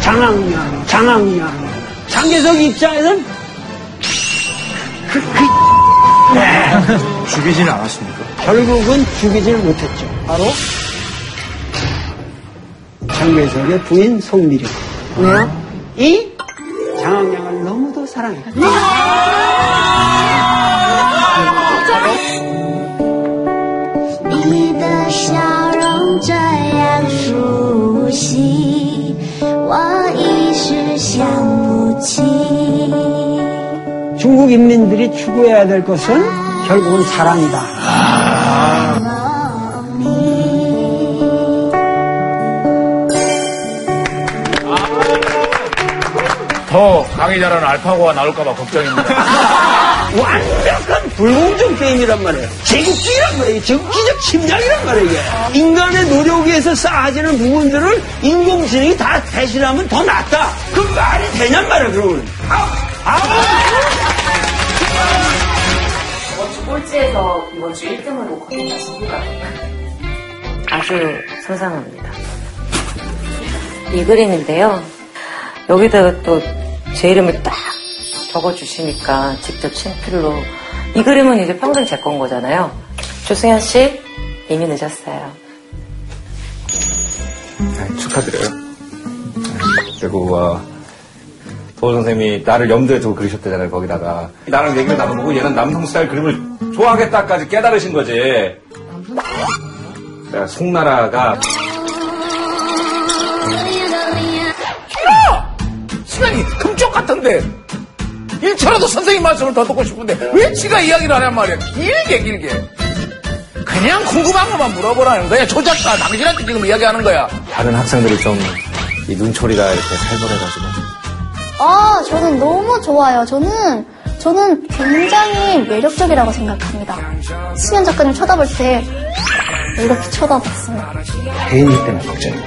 [0.02, 1.52] 장학년, 장학년.
[2.08, 3.26] 장개석 입장에서는
[5.12, 7.26] 그, 그, 네.
[7.28, 8.20] 죽이지는 않았습니까?
[8.46, 10.08] 결국은 죽이질 못했죠.
[10.28, 10.44] 바로
[13.26, 14.70] 장례석의 부인 송미령.
[15.18, 15.50] 왜요?
[15.98, 16.32] 이
[17.02, 18.38] 장학량을 너무도 사랑해.
[18.54, 18.62] 네.
[34.20, 36.24] 중국 인민들이 추구해야 될 것은
[36.68, 38.45] 결국은 사랑이다.
[46.76, 49.06] 더 강의 잘하는 알파고가 나올까봐 걱정입니다.
[50.20, 52.50] 완벽한 불공정 게임이란 말이에요.
[52.66, 53.64] 제국주의란 말이에요.
[53.64, 55.10] 제국주의적 침략이란 말이에요.
[55.10, 55.20] 이게.
[55.58, 60.50] 인간의 노력에서 쌓아지는 부분들을 인공지능이 다 대신하면 더 낫다.
[60.74, 62.28] 그 말이 되냔 말이에요, 그러면.
[66.34, 69.24] 이번 주 꼴찌에서 이번 주 1등을 놓거든요, 친구가.
[70.72, 72.12] 아주 선상합니다.
[73.94, 74.84] 이 그림인데요.
[75.70, 76.42] 여기다가 또
[76.96, 77.54] 제 이름을 딱
[78.32, 80.34] 적어주시니까 직접 친필로.
[80.96, 82.72] 이 그림은 이제 평생 제 건 거잖아요.
[83.28, 84.00] 조승현 씨,
[84.50, 85.32] 이미 늦었어요.
[87.60, 88.50] 네, 축하드려요.
[88.50, 90.62] 네, 그리고 어,
[91.80, 93.70] 도호 선생님이 나를 염두에 두고 그리셨대잖아요.
[93.72, 98.14] 거기다가 나랑 얘기를 나눠보고 얘는 남성 스타일 그림을 좋아하겠다까지 깨달으신 거지.
[100.32, 101.40] 내가 송나라가
[106.06, 107.42] 시간이 금 쪽 같은데
[108.42, 112.50] 1초라도 선생님 말씀을 더 듣고 싶은데 왜 지가 이야기를 하냔 말이야 길게 길게
[113.66, 118.38] 그냥 궁금한 것만 물어보라는 거야 조작가 당신한테 지금 이야기하는 거야 다른 학생들이 좀
[119.08, 120.66] 이 눈초리가 이렇게 살벌해가지고
[121.60, 123.24] 아, 저는 너무 좋아요.
[123.24, 123.86] 저는,
[124.18, 126.98] 저는 굉장히 매력적이라고 생각합니다.
[127.56, 128.84] 수현 작가님 쳐다볼 때
[129.78, 130.92] 이렇게 쳐다봤어요.
[131.52, 132.42] 혜인이 때문에 걱정이야.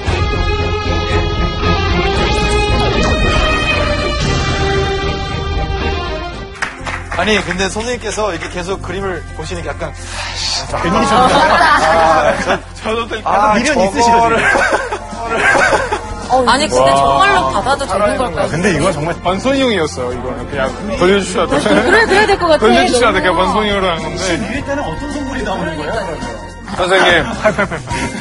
[7.19, 9.93] 아니 근데 선생님께서 이렇게 계속 그림을 보시니까 약간
[10.83, 12.41] 괜히 아, 좀 맞다.
[12.43, 14.11] 저, 저도 좀 아, 미련 있으시죠
[16.47, 18.49] 아니, 근데 정말로 받아도 되는 걸까요?
[18.49, 20.13] 근데 이건 정말 반선형이었어요.
[20.13, 21.59] 이거는 그냥 돌려주셔야 돼.
[21.59, 22.59] 그래, 그래야 될 것 같아.
[22.59, 23.21] 돌려주셔야 돼.
[23.23, 24.37] 그냥 반선형으로 하는 건데.
[24.51, 25.93] 밀 때는 어떤 선물이 나오는 거야?
[26.77, 27.25] 선생님,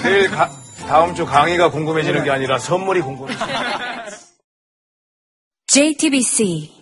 [0.03, 0.49] 내일 가-
[0.87, 3.35] 다음 주 강의가 궁금해지는 게 아니라 선물이 궁금해.
[5.67, 6.76] JTBC